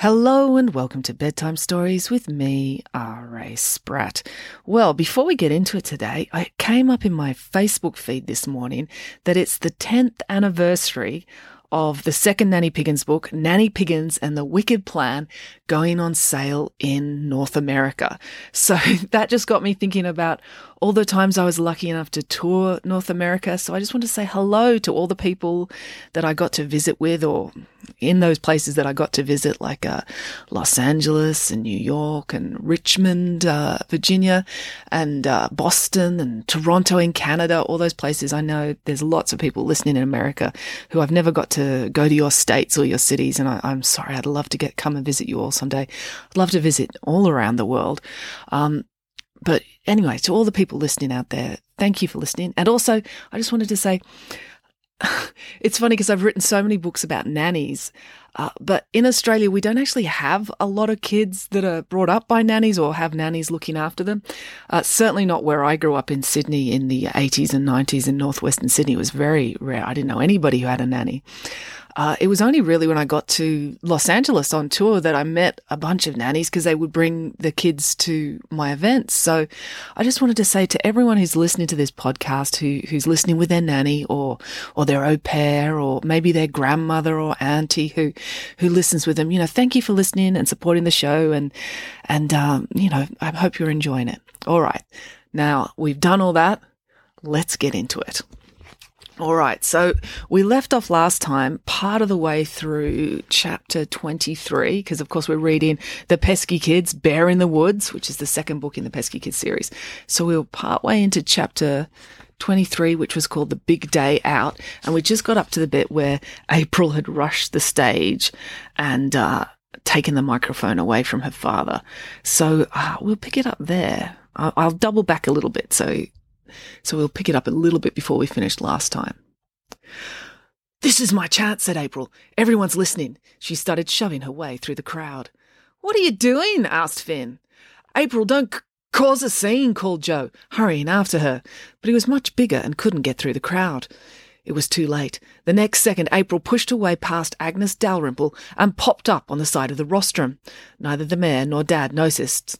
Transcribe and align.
Hello 0.00 0.56
and 0.56 0.74
welcome 0.74 1.02
to 1.02 1.12
Bedtime 1.12 1.56
Stories 1.56 2.08
with 2.08 2.28
me, 2.28 2.84
R.A. 2.94 3.56
Spratt. 3.56 4.22
Well, 4.64 4.94
before 4.94 5.24
we 5.24 5.34
get 5.34 5.50
into 5.50 5.76
it 5.76 5.82
today, 5.82 6.28
I 6.32 6.52
came 6.56 6.88
up 6.88 7.04
in 7.04 7.12
my 7.12 7.32
Facebook 7.32 7.96
feed 7.96 8.28
this 8.28 8.46
morning 8.46 8.86
that 9.24 9.36
it's 9.36 9.58
the 9.58 9.72
10th 9.72 10.20
anniversary 10.28 11.26
of 11.72 12.04
the 12.04 12.12
second 12.12 12.50
Nanny 12.50 12.70
Piggins 12.70 13.04
book, 13.04 13.32
Nanny 13.32 13.68
Piggins 13.68 14.18
and 14.22 14.36
the 14.36 14.44
Wicked 14.44 14.86
Plan, 14.86 15.26
going 15.66 15.98
on 15.98 16.14
sale 16.14 16.72
in 16.78 17.28
North 17.28 17.56
America. 17.56 18.20
So 18.52 18.76
that 19.10 19.28
just 19.28 19.48
got 19.48 19.64
me 19.64 19.74
thinking 19.74 20.06
about 20.06 20.40
all 20.80 20.92
the 20.92 21.04
times 21.04 21.38
I 21.38 21.44
was 21.44 21.58
lucky 21.58 21.90
enough 21.90 22.10
to 22.12 22.22
tour 22.22 22.80
North 22.84 23.10
America. 23.10 23.58
So 23.58 23.74
I 23.74 23.80
just 23.80 23.94
want 23.94 24.02
to 24.02 24.08
say 24.08 24.24
hello 24.24 24.78
to 24.78 24.92
all 24.92 25.06
the 25.06 25.16
people 25.16 25.70
that 26.12 26.24
I 26.24 26.34
got 26.34 26.52
to 26.54 26.64
visit 26.64 27.00
with 27.00 27.24
or 27.24 27.52
in 28.00 28.20
those 28.20 28.38
places 28.38 28.76
that 28.76 28.86
I 28.86 28.92
got 28.92 29.12
to 29.14 29.22
visit, 29.22 29.60
like 29.60 29.84
uh, 29.84 30.02
Los 30.50 30.78
Angeles 30.78 31.50
and 31.50 31.62
New 31.62 31.78
York 31.78 32.32
and 32.32 32.56
Richmond, 32.64 33.44
uh, 33.44 33.78
Virginia, 33.88 34.44
and 34.92 35.26
uh, 35.26 35.48
Boston 35.50 36.20
and 36.20 36.46
Toronto 36.46 36.98
in 36.98 37.12
Canada, 37.12 37.62
all 37.62 37.78
those 37.78 37.94
places. 37.94 38.32
I 38.32 38.40
know 38.40 38.76
there's 38.84 39.02
lots 39.02 39.32
of 39.32 39.38
people 39.38 39.64
listening 39.64 39.96
in 39.96 40.02
America 40.02 40.52
who 40.90 41.00
I've 41.00 41.10
never 41.10 41.32
got 41.32 41.50
to 41.50 41.88
go 41.90 42.08
to 42.08 42.14
your 42.14 42.30
states 42.30 42.78
or 42.78 42.84
your 42.84 42.98
cities. 42.98 43.40
And 43.40 43.48
I, 43.48 43.60
am 43.64 43.82
sorry, 43.82 44.14
I'd 44.14 44.26
love 44.26 44.48
to 44.50 44.58
get 44.58 44.76
come 44.76 44.96
and 44.96 45.04
visit 45.04 45.28
you 45.28 45.40
all 45.40 45.50
someday. 45.50 45.88
I'd 46.30 46.36
love 46.36 46.50
to 46.52 46.60
visit 46.60 46.90
all 47.02 47.28
around 47.28 47.56
the 47.56 47.66
world. 47.66 48.00
Um, 48.52 48.84
but 49.42 49.62
anyway, 49.86 50.18
to 50.18 50.32
all 50.32 50.44
the 50.44 50.52
people 50.52 50.78
listening 50.78 51.12
out 51.12 51.30
there, 51.30 51.58
thank 51.78 52.02
you 52.02 52.08
for 52.08 52.18
listening. 52.18 52.54
And 52.56 52.68
also, 52.68 53.02
I 53.32 53.36
just 53.36 53.52
wanted 53.52 53.68
to 53.68 53.76
say, 53.76 54.00
it's 55.60 55.78
funny 55.78 55.94
because 55.94 56.10
I've 56.10 56.24
written 56.24 56.40
so 56.40 56.62
many 56.62 56.76
books 56.76 57.04
about 57.04 57.26
nannies, 57.26 57.92
uh, 58.36 58.50
but 58.60 58.86
in 58.92 59.04
Australia, 59.04 59.50
we 59.50 59.60
don't 59.60 59.78
actually 59.78 60.04
have 60.04 60.50
a 60.60 60.66
lot 60.66 60.90
of 60.90 61.00
kids 61.00 61.48
that 61.48 61.64
are 61.64 61.82
brought 61.82 62.08
up 62.08 62.28
by 62.28 62.42
nannies 62.42 62.78
or 62.78 62.94
have 62.94 63.14
nannies 63.14 63.50
looking 63.50 63.76
after 63.76 64.04
them. 64.04 64.22
Uh, 64.70 64.82
certainly 64.82 65.26
not 65.26 65.42
where 65.42 65.64
I 65.64 65.76
grew 65.76 65.94
up 65.94 66.10
in 66.10 66.22
Sydney 66.22 66.72
in 66.72 66.86
the 66.86 67.04
80s 67.04 67.52
and 67.52 67.66
90s 67.66 68.06
in 68.06 68.16
northwestern 68.16 68.68
Sydney. 68.68 68.92
It 68.92 68.98
was 68.98 69.10
very 69.10 69.56
rare. 69.60 69.84
I 69.84 69.92
didn't 69.92 70.08
know 70.08 70.20
anybody 70.20 70.60
who 70.60 70.68
had 70.68 70.80
a 70.80 70.86
nanny. 70.86 71.24
Uh, 71.96 72.16
it 72.20 72.28
was 72.28 72.40
only 72.40 72.60
really 72.60 72.86
when 72.86 72.98
I 72.98 73.04
got 73.04 73.26
to 73.28 73.76
Los 73.82 74.08
Angeles 74.08 74.54
on 74.54 74.68
tour 74.68 75.00
that 75.00 75.14
I 75.14 75.24
met 75.24 75.60
a 75.68 75.76
bunch 75.76 76.06
of 76.06 76.16
nannies 76.16 76.48
because 76.48 76.64
they 76.64 76.74
would 76.74 76.92
bring 76.92 77.34
the 77.38 77.50
kids 77.52 77.94
to 77.96 78.40
my 78.50 78.72
events. 78.72 79.14
So 79.14 79.46
I 79.96 80.04
just 80.04 80.20
wanted 80.20 80.36
to 80.36 80.44
say 80.44 80.66
to 80.66 80.86
everyone 80.86 81.16
who's 81.16 81.36
listening 81.36 81.66
to 81.68 81.76
this 81.76 81.90
podcast, 81.90 82.56
who, 82.56 82.86
who's 82.88 83.06
listening 83.06 83.36
with 83.36 83.48
their 83.48 83.60
nanny 83.60 84.04
or, 84.04 84.38
or 84.74 84.86
their 84.86 85.04
au 85.04 85.16
pair 85.16 85.78
or 85.78 86.00
maybe 86.04 86.32
their 86.32 86.46
grandmother 86.46 87.18
or 87.18 87.34
auntie 87.40 87.88
who, 87.88 88.12
who 88.58 88.68
listens 88.68 89.06
with 89.06 89.16
them, 89.16 89.30
you 89.30 89.38
know, 89.38 89.46
thank 89.46 89.74
you 89.74 89.82
for 89.82 89.92
listening 89.92 90.36
and 90.36 90.48
supporting 90.48 90.84
the 90.84 90.90
show. 90.90 91.32
And, 91.32 91.52
and, 92.04 92.32
um, 92.32 92.68
you 92.74 92.90
know, 92.90 93.06
I 93.20 93.30
hope 93.30 93.58
you're 93.58 93.70
enjoying 93.70 94.08
it. 94.08 94.20
All 94.46 94.60
right. 94.60 94.82
Now 95.32 95.72
we've 95.76 96.00
done 96.00 96.20
all 96.20 96.32
that. 96.34 96.60
Let's 97.22 97.56
get 97.56 97.74
into 97.74 97.98
it. 98.00 98.22
All 99.18 99.34
right, 99.34 99.64
so 99.64 99.94
we 100.30 100.44
left 100.44 100.72
off 100.72 100.90
last 100.90 101.20
time 101.20 101.58
part 101.66 102.02
of 102.02 102.08
the 102.08 102.16
way 102.16 102.44
through 102.44 103.22
chapter 103.28 103.84
23, 103.84 104.78
because 104.78 105.00
of 105.00 105.08
course 105.08 105.28
we're 105.28 105.36
reading 105.38 105.76
The 106.06 106.16
Pesky 106.16 106.60
Kids, 106.60 106.94
Bear 106.94 107.28
in 107.28 107.38
the 107.38 107.48
Woods, 107.48 107.92
which 107.92 108.08
is 108.08 108.18
the 108.18 108.26
second 108.26 108.60
book 108.60 108.78
in 108.78 108.84
the 108.84 108.90
Pesky 108.90 109.18
Kids 109.18 109.36
series. 109.36 109.72
So 110.06 110.24
we 110.24 110.36
were 110.36 110.44
part 110.44 110.84
way 110.84 111.02
into 111.02 111.20
chapter 111.20 111.88
23, 112.38 112.94
which 112.94 113.16
was 113.16 113.26
called 113.26 113.50
The 113.50 113.56
Big 113.56 113.90
Day 113.90 114.20
Out, 114.24 114.60
and 114.84 114.94
we 114.94 115.02
just 115.02 115.24
got 115.24 115.36
up 115.36 115.50
to 115.50 115.58
the 115.58 115.66
bit 115.66 115.90
where 115.90 116.20
April 116.52 116.90
had 116.90 117.08
rushed 117.08 117.52
the 117.52 117.60
stage 117.60 118.30
and, 118.76 119.16
uh, 119.16 119.46
taken 119.82 120.14
the 120.14 120.22
microphone 120.22 120.78
away 120.78 121.02
from 121.02 121.22
her 121.22 121.30
father. 121.32 121.82
So 122.22 122.68
uh, 122.72 122.98
we'll 123.00 123.16
pick 123.16 123.36
it 123.36 123.48
up 123.48 123.58
there. 123.58 124.16
I'll, 124.36 124.52
I'll 124.56 124.70
double 124.70 125.02
back 125.02 125.26
a 125.26 125.32
little 125.32 125.50
bit 125.50 125.72
so 125.72 126.04
so 126.82 126.96
we'll 126.96 127.08
pick 127.08 127.28
it 127.28 127.34
up 127.34 127.46
a 127.46 127.50
little 127.52 127.78
bit 127.78 127.94
before 127.94 128.18
we 128.18 128.26
finished 128.26 128.60
last 128.60 128.92
time. 128.92 129.14
This 130.80 131.00
is 131.00 131.12
my 131.12 131.26
chance, 131.26 131.64
said 131.64 131.76
April. 131.76 132.12
Everyone's 132.36 132.76
listening. 132.76 133.18
She 133.38 133.54
started 133.54 133.90
shoving 133.90 134.20
her 134.20 134.30
way 134.30 134.56
through 134.56 134.76
the 134.76 134.82
crowd. 134.82 135.30
What 135.80 135.96
are 135.96 136.00
you 136.00 136.12
doing? 136.12 136.66
asked 136.66 137.02
Finn. 137.02 137.40
April, 137.96 138.24
don't 138.24 138.54
c- 138.54 138.60
cause 138.92 139.22
a 139.22 139.30
scene, 139.30 139.74
called 139.74 140.02
Joe, 140.02 140.30
hurrying 140.52 140.88
after 140.88 141.18
her. 141.18 141.42
But 141.80 141.88
he 141.88 141.94
was 141.94 142.06
much 142.06 142.36
bigger 142.36 142.58
and 142.58 142.76
couldn't 142.76 143.02
get 143.02 143.18
through 143.18 143.32
the 143.32 143.40
crowd. 143.40 143.88
It 144.44 144.52
was 144.52 144.68
too 144.68 144.86
late. 144.86 145.20
The 145.44 145.52
next 145.52 145.80
second, 145.80 146.08
April 146.12 146.40
pushed 146.40 146.70
her 146.70 146.76
way 146.76 146.96
past 146.96 147.36
Agnes 147.40 147.74
Dalrymple 147.74 148.34
and 148.56 148.76
popped 148.76 149.08
up 149.08 149.30
on 149.30 149.38
the 149.38 149.44
side 149.46 149.70
of 149.70 149.76
the 149.76 149.84
rostrum. 149.84 150.38
Neither 150.78 151.04
the 151.04 151.16
mayor 151.16 151.44
nor 151.44 151.64
Dad 151.64 151.92
noticed. 151.92 152.58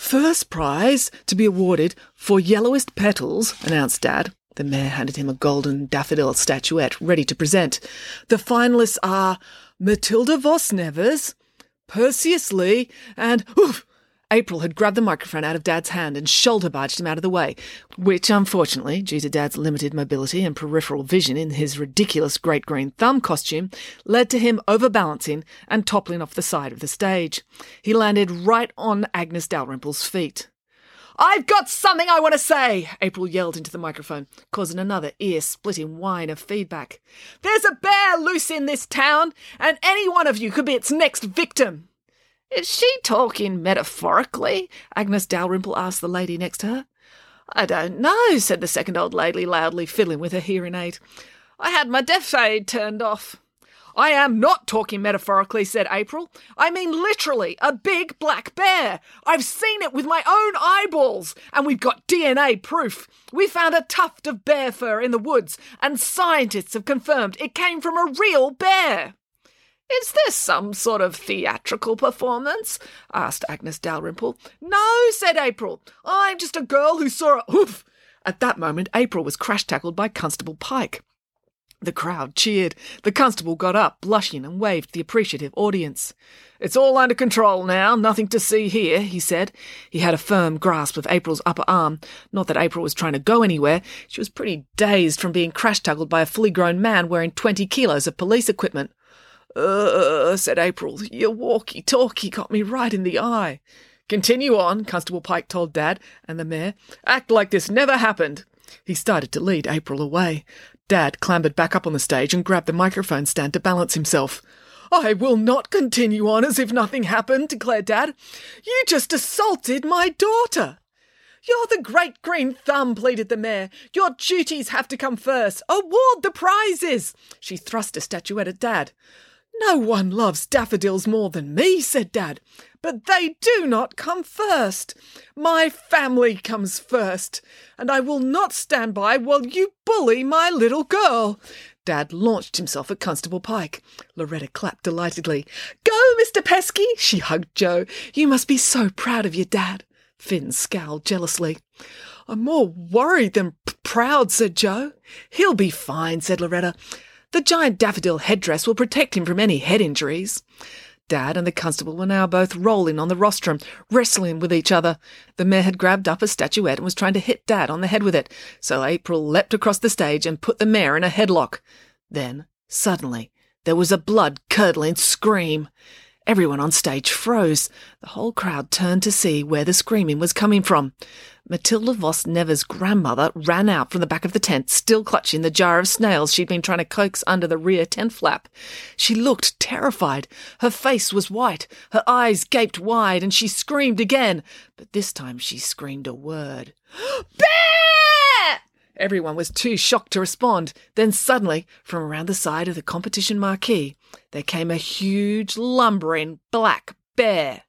First 0.00 0.48
prize 0.48 1.10
to 1.26 1.36
be 1.36 1.44
awarded 1.44 1.94
for 2.14 2.40
yellowest 2.40 2.94
petals, 2.94 3.54
announced 3.64 4.00
Dad. 4.00 4.32
The 4.56 4.64
mayor 4.64 4.88
handed 4.88 5.16
him 5.16 5.28
a 5.28 5.34
golden 5.34 5.86
daffodil 5.86 6.32
statuette 6.32 6.98
ready 7.02 7.22
to 7.22 7.34
present. 7.34 7.80
The 8.28 8.36
finalists 8.36 8.96
are 9.02 9.38
Matilda 9.78 10.38
Vos 10.38 10.72
Nevers, 10.72 11.34
Perseus 11.86 12.50
Lee, 12.50 12.88
and 13.14 13.44
oof, 13.58 13.86
April 14.32 14.60
had 14.60 14.76
grabbed 14.76 14.96
the 14.96 15.00
microphone 15.00 15.42
out 15.42 15.56
of 15.56 15.64
Dad's 15.64 15.88
hand 15.88 16.16
and 16.16 16.28
shoulder 16.28 16.70
barged 16.70 17.00
him 17.00 17.06
out 17.06 17.18
of 17.18 17.22
the 17.22 17.28
way, 17.28 17.56
which, 17.96 18.30
unfortunately, 18.30 19.02
due 19.02 19.18
to 19.18 19.28
Dad's 19.28 19.56
limited 19.56 19.92
mobility 19.92 20.44
and 20.44 20.54
peripheral 20.54 21.02
vision 21.02 21.36
in 21.36 21.50
his 21.50 21.80
ridiculous 21.80 22.38
great 22.38 22.64
green 22.64 22.92
thumb 22.92 23.20
costume, 23.20 23.70
led 24.04 24.30
to 24.30 24.38
him 24.38 24.60
overbalancing 24.68 25.42
and 25.66 25.84
toppling 25.84 26.22
off 26.22 26.34
the 26.34 26.42
side 26.42 26.70
of 26.72 26.78
the 26.78 26.86
stage. 26.86 27.42
He 27.82 27.92
landed 27.92 28.30
right 28.30 28.72
on 28.78 29.06
Agnes 29.12 29.48
Dalrymple's 29.48 30.06
feet. 30.06 30.48
I've 31.18 31.46
got 31.46 31.68
something 31.68 32.08
I 32.08 32.20
want 32.20 32.32
to 32.32 32.38
say, 32.38 32.88
April 33.02 33.26
yelled 33.26 33.58
into 33.58 33.70
the 33.70 33.76
microphone, 33.76 34.26
causing 34.52 34.78
another 34.78 35.12
ear 35.18 35.42
splitting 35.42 35.98
whine 35.98 36.30
of 36.30 36.38
feedback. 36.38 37.00
There's 37.42 37.64
a 37.66 37.74
bear 37.74 38.16
loose 38.16 38.50
in 38.50 38.64
this 38.64 38.86
town, 38.86 39.34
and 39.58 39.76
any 39.82 40.08
one 40.08 40.26
of 40.26 40.38
you 40.38 40.50
could 40.50 40.64
be 40.64 40.72
its 40.72 40.90
next 40.90 41.24
victim. 41.24 41.89
Is 42.50 42.68
she 42.68 42.90
talking 43.04 43.62
metaphorically? 43.62 44.68
Agnes 44.96 45.26
Dalrymple 45.26 45.78
asked 45.78 46.00
the 46.00 46.08
lady 46.08 46.36
next 46.36 46.58
to 46.58 46.66
her. 46.66 46.86
I 47.52 47.64
don't 47.66 48.00
know, 48.00 48.38
said 48.38 48.60
the 48.60 48.66
second 48.66 48.96
old 48.96 49.14
lady 49.14 49.46
loudly, 49.46 49.86
fiddling 49.86 50.18
with 50.18 50.32
her 50.32 50.40
hearing 50.40 50.74
aid. 50.74 50.98
I 51.58 51.70
had 51.70 51.88
my 51.88 52.00
deaf 52.00 52.34
aid 52.34 52.66
turned 52.66 53.02
off. 53.02 53.36
I 53.96 54.10
am 54.10 54.40
not 54.40 54.66
talking 54.66 55.02
metaphorically, 55.02 55.64
said 55.64 55.86
April. 55.90 56.30
I 56.56 56.70
mean 56.70 56.90
literally, 56.90 57.56
a 57.60 57.72
big 57.72 58.18
black 58.18 58.54
bear. 58.54 59.00
I've 59.26 59.44
seen 59.44 59.82
it 59.82 59.92
with 59.92 60.06
my 60.06 60.22
own 60.26 60.52
eyeballs, 60.60 61.34
and 61.52 61.66
we've 61.66 61.80
got 61.80 62.06
DNA 62.06 62.60
proof. 62.62 63.08
We 63.32 63.46
found 63.46 63.74
a 63.74 63.82
tuft 63.82 64.26
of 64.26 64.44
bear 64.44 64.72
fur 64.72 65.00
in 65.00 65.10
the 65.10 65.18
woods, 65.18 65.58
and 65.80 66.00
scientists 66.00 66.74
have 66.74 66.84
confirmed 66.84 67.36
it 67.40 67.54
came 67.54 67.80
from 67.80 67.96
a 67.96 68.12
real 68.12 68.50
bear. 68.50 69.14
Is 69.92 70.12
this 70.12 70.34
some 70.34 70.72
sort 70.72 71.00
of 71.00 71.16
theatrical 71.16 71.96
performance? 71.96 72.78
asked 73.12 73.44
Agnes 73.48 73.78
Dalrymple. 73.78 74.36
No, 74.60 75.10
said 75.10 75.36
April. 75.36 75.80
I'm 76.04 76.38
just 76.38 76.56
a 76.56 76.62
girl 76.62 76.98
who 76.98 77.08
saw 77.08 77.40
a 77.40 77.52
hoof. 77.52 77.84
At 78.24 78.40
that 78.40 78.58
moment, 78.58 78.88
April 78.94 79.24
was 79.24 79.36
crash 79.36 79.66
tackled 79.66 79.96
by 79.96 80.08
Constable 80.08 80.54
Pike. 80.54 81.02
The 81.82 81.92
crowd 81.92 82.36
cheered. 82.36 82.74
The 83.04 83.12
constable 83.12 83.56
got 83.56 83.74
up, 83.74 84.02
blushing, 84.02 84.44
and 84.44 84.60
waved 84.60 84.92
the 84.92 85.00
appreciative 85.00 85.54
audience. 85.56 86.12
It's 86.60 86.76
all 86.76 86.98
under 86.98 87.14
control 87.14 87.64
now, 87.64 87.96
nothing 87.96 88.28
to 88.28 88.38
see 88.38 88.68
here, 88.68 89.00
he 89.00 89.18
said. 89.18 89.50
He 89.88 90.00
had 90.00 90.12
a 90.12 90.18
firm 90.18 90.58
grasp 90.58 90.98
of 90.98 91.06
April's 91.08 91.40
upper 91.46 91.64
arm. 91.66 92.00
Not 92.32 92.48
that 92.48 92.58
April 92.58 92.82
was 92.82 92.92
trying 92.92 93.14
to 93.14 93.18
go 93.18 93.42
anywhere. 93.42 93.80
She 94.08 94.20
was 94.20 94.28
pretty 94.28 94.66
dazed 94.76 95.20
from 95.20 95.32
being 95.32 95.52
crash 95.52 95.80
tackled 95.80 96.10
by 96.10 96.20
a 96.20 96.26
fully 96.26 96.50
grown 96.50 96.82
man 96.82 97.08
wearing 97.08 97.30
twenty 97.30 97.66
kilos 97.66 98.06
of 98.06 98.18
police 98.18 98.50
equipment. 98.50 98.92
Uh, 99.56 100.36
said 100.36 100.58
April. 100.58 101.02
Your 101.04 101.30
walkie 101.30 101.82
talkie 101.82 102.30
got 102.30 102.50
me 102.50 102.62
right 102.62 102.94
in 102.94 103.02
the 103.02 103.18
eye. 103.18 103.60
Continue 104.08 104.56
on, 104.56 104.84
Constable 104.84 105.20
Pike 105.20 105.48
told 105.48 105.72
Dad 105.72 106.00
and 106.26 106.38
the 106.38 106.44
mayor. 106.44 106.74
Act 107.06 107.30
like 107.30 107.50
this 107.50 107.70
never 107.70 107.96
happened. 107.96 108.44
He 108.84 108.94
started 108.94 109.32
to 109.32 109.40
lead 109.40 109.66
April 109.66 110.00
away. 110.00 110.44
Dad 110.88 111.20
clambered 111.20 111.54
back 111.54 111.76
up 111.76 111.86
on 111.86 111.92
the 111.92 111.98
stage 111.98 112.34
and 112.34 112.44
grabbed 112.44 112.66
the 112.66 112.72
microphone 112.72 113.26
stand 113.26 113.52
to 113.52 113.60
balance 113.60 113.94
himself. 113.94 114.42
I 114.92 115.12
will 115.12 115.36
not 115.36 115.70
continue 115.70 116.28
on 116.28 116.44
as 116.44 116.58
if 116.58 116.72
nothing 116.72 117.04
happened, 117.04 117.48
declared 117.48 117.84
Dad. 117.84 118.14
You 118.64 118.82
just 118.88 119.12
assaulted 119.12 119.84
my 119.84 120.08
daughter. 120.08 120.78
You're 121.48 121.66
the 121.70 121.80
great 121.82 122.20
green 122.22 122.54
thumb, 122.54 122.94
pleaded 122.94 123.28
the 123.28 123.36
mayor. 123.36 123.70
Your 123.94 124.10
duties 124.18 124.70
have 124.70 124.88
to 124.88 124.96
come 124.96 125.16
first. 125.16 125.62
Award 125.68 126.22
the 126.22 126.32
prizes. 126.32 127.14
She 127.38 127.56
thrust 127.56 127.96
a 127.96 128.00
statuette 128.00 128.48
at 128.48 128.58
Dad. 128.58 128.92
No 129.60 129.76
one 129.76 130.10
loves 130.10 130.46
daffodils 130.46 131.06
more 131.06 131.28
than 131.28 131.54
me, 131.54 131.80
said 131.80 132.10
Dad, 132.10 132.40
but 132.80 133.04
they 133.04 133.36
do 133.40 133.66
not 133.66 133.96
come 133.96 134.22
first. 134.22 134.94
My 135.36 135.68
family 135.68 136.36
comes 136.36 136.78
first, 136.78 137.42
and 137.78 137.90
I 137.90 138.00
will 138.00 138.20
not 138.20 138.52
stand 138.54 138.94
by 138.94 139.18
while 139.18 139.46
you 139.46 139.74
bully 139.84 140.24
my 140.24 140.48
little 140.48 140.84
girl. 140.84 141.38
Dad 141.84 142.12
launched 142.12 142.56
himself 142.56 142.90
at 142.90 143.00
Constable 143.00 143.40
Pike. 143.40 143.82
Loretta 144.16 144.48
clapped 144.48 144.84
delightedly. 144.84 145.46
Go, 145.84 146.14
Mr. 146.22 146.44
Pesky! 146.44 146.86
She 146.96 147.18
hugged 147.18 147.54
Joe. 147.54 147.84
You 148.14 148.28
must 148.28 148.48
be 148.48 148.56
so 148.56 148.90
proud 148.90 149.26
of 149.26 149.34
your 149.34 149.44
dad. 149.46 149.84
Finn 150.18 150.52
scowled 150.52 151.04
jealously. 151.04 151.58
I'm 152.28 152.44
more 152.44 152.66
worried 152.68 153.32
than 153.34 153.56
p- 153.66 153.74
proud, 153.82 154.30
said 154.30 154.54
Joe. 154.54 154.92
He'll 155.30 155.54
be 155.54 155.70
fine, 155.70 156.20
said 156.20 156.40
Loretta. 156.40 156.74
The 157.32 157.40
giant 157.40 157.78
daffodil 157.78 158.18
headdress 158.18 158.66
will 158.66 158.74
protect 158.74 159.16
him 159.16 159.24
from 159.24 159.38
any 159.38 159.58
head 159.58 159.80
injuries. 159.80 160.42
Dad 161.06 161.36
and 161.36 161.46
the 161.46 161.52
constable 161.52 161.96
were 161.96 162.06
now 162.06 162.26
both 162.26 162.56
rolling 162.56 162.98
on 162.98 163.08
the 163.08 163.16
rostrum, 163.16 163.58
wrestling 163.90 164.40
with 164.40 164.52
each 164.52 164.72
other. 164.72 164.98
The 165.36 165.44
mayor 165.44 165.62
had 165.62 165.78
grabbed 165.78 166.08
up 166.08 166.22
a 166.22 166.28
statuette 166.28 166.78
and 166.78 166.84
was 166.84 166.94
trying 166.94 167.14
to 167.14 167.20
hit 167.20 167.46
Dad 167.46 167.70
on 167.70 167.80
the 167.80 167.86
head 167.86 168.02
with 168.02 168.14
it, 168.14 168.32
so 168.60 168.84
April 168.84 169.26
leapt 169.26 169.54
across 169.54 169.78
the 169.78 169.90
stage 169.90 170.26
and 170.26 170.40
put 170.40 170.58
the 170.58 170.66
mayor 170.66 170.96
in 170.96 171.04
a 171.04 171.08
headlock. 171.08 171.60
Then, 172.10 172.46
suddenly, 172.68 173.30
there 173.64 173.76
was 173.76 173.92
a 173.92 173.98
blood 173.98 174.40
curdling 174.48 174.96
scream. 174.96 175.68
Everyone 176.26 176.60
on 176.60 176.70
stage 176.70 177.10
froze. 177.10 177.70
The 178.02 178.08
whole 178.08 178.32
crowd 178.32 178.70
turned 178.70 179.02
to 179.04 179.12
see 179.12 179.42
where 179.42 179.64
the 179.64 179.72
screaming 179.72 180.18
was 180.18 180.32
coming 180.32 180.62
from. 180.62 180.92
Matilda 181.48 181.92
Voss 181.94 182.26
Never's 182.26 182.62
grandmother 182.62 183.32
ran 183.34 183.68
out 183.68 183.90
from 183.90 184.00
the 184.00 184.06
back 184.06 184.24
of 184.24 184.32
the 184.32 184.38
tent, 184.38 184.70
still 184.70 185.02
clutching 185.02 185.40
the 185.42 185.50
jar 185.50 185.80
of 185.80 185.88
snails 185.88 186.32
she'd 186.32 186.46
been 186.46 186.62
trying 186.62 186.78
to 186.78 186.84
coax 186.84 187.24
under 187.26 187.46
the 187.46 187.58
rear 187.58 187.84
tent 187.84 188.12
flap. 188.12 188.48
She 188.96 189.14
looked 189.14 189.58
terrified. 189.58 190.28
Her 190.60 190.70
face 190.70 191.12
was 191.12 191.30
white, 191.30 191.66
her 191.90 192.04
eyes 192.06 192.44
gaped 192.44 192.78
wide, 192.78 193.24
and 193.24 193.34
she 193.34 193.48
screamed 193.48 193.98
again. 193.98 194.44
But 194.76 194.92
this 194.92 195.12
time 195.12 195.38
she 195.38 195.58
screamed 195.58 196.06
a 196.06 196.14
word. 196.14 196.74
Bear! 197.36 198.09
Everyone 199.00 199.34
was 199.34 199.50
too 199.50 199.78
shocked 199.78 200.12
to 200.12 200.20
respond. 200.20 200.74
Then 200.94 201.10
suddenly, 201.10 201.66
from 201.82 202.02
around 202.02 202.26
the 202.26 202.34
side 202.34 202.68
of 202.68 202.74
the 202.74 202.82
competition 202.82 203.38
marquee, 203.38 203.96
there 204.32 204.42
came 204.42 204.70
a 204.70 204.76
huge, 204.76 205.56
lumbering 205.56 206.38
black 206.50 206.94
bear. 207.16 207.62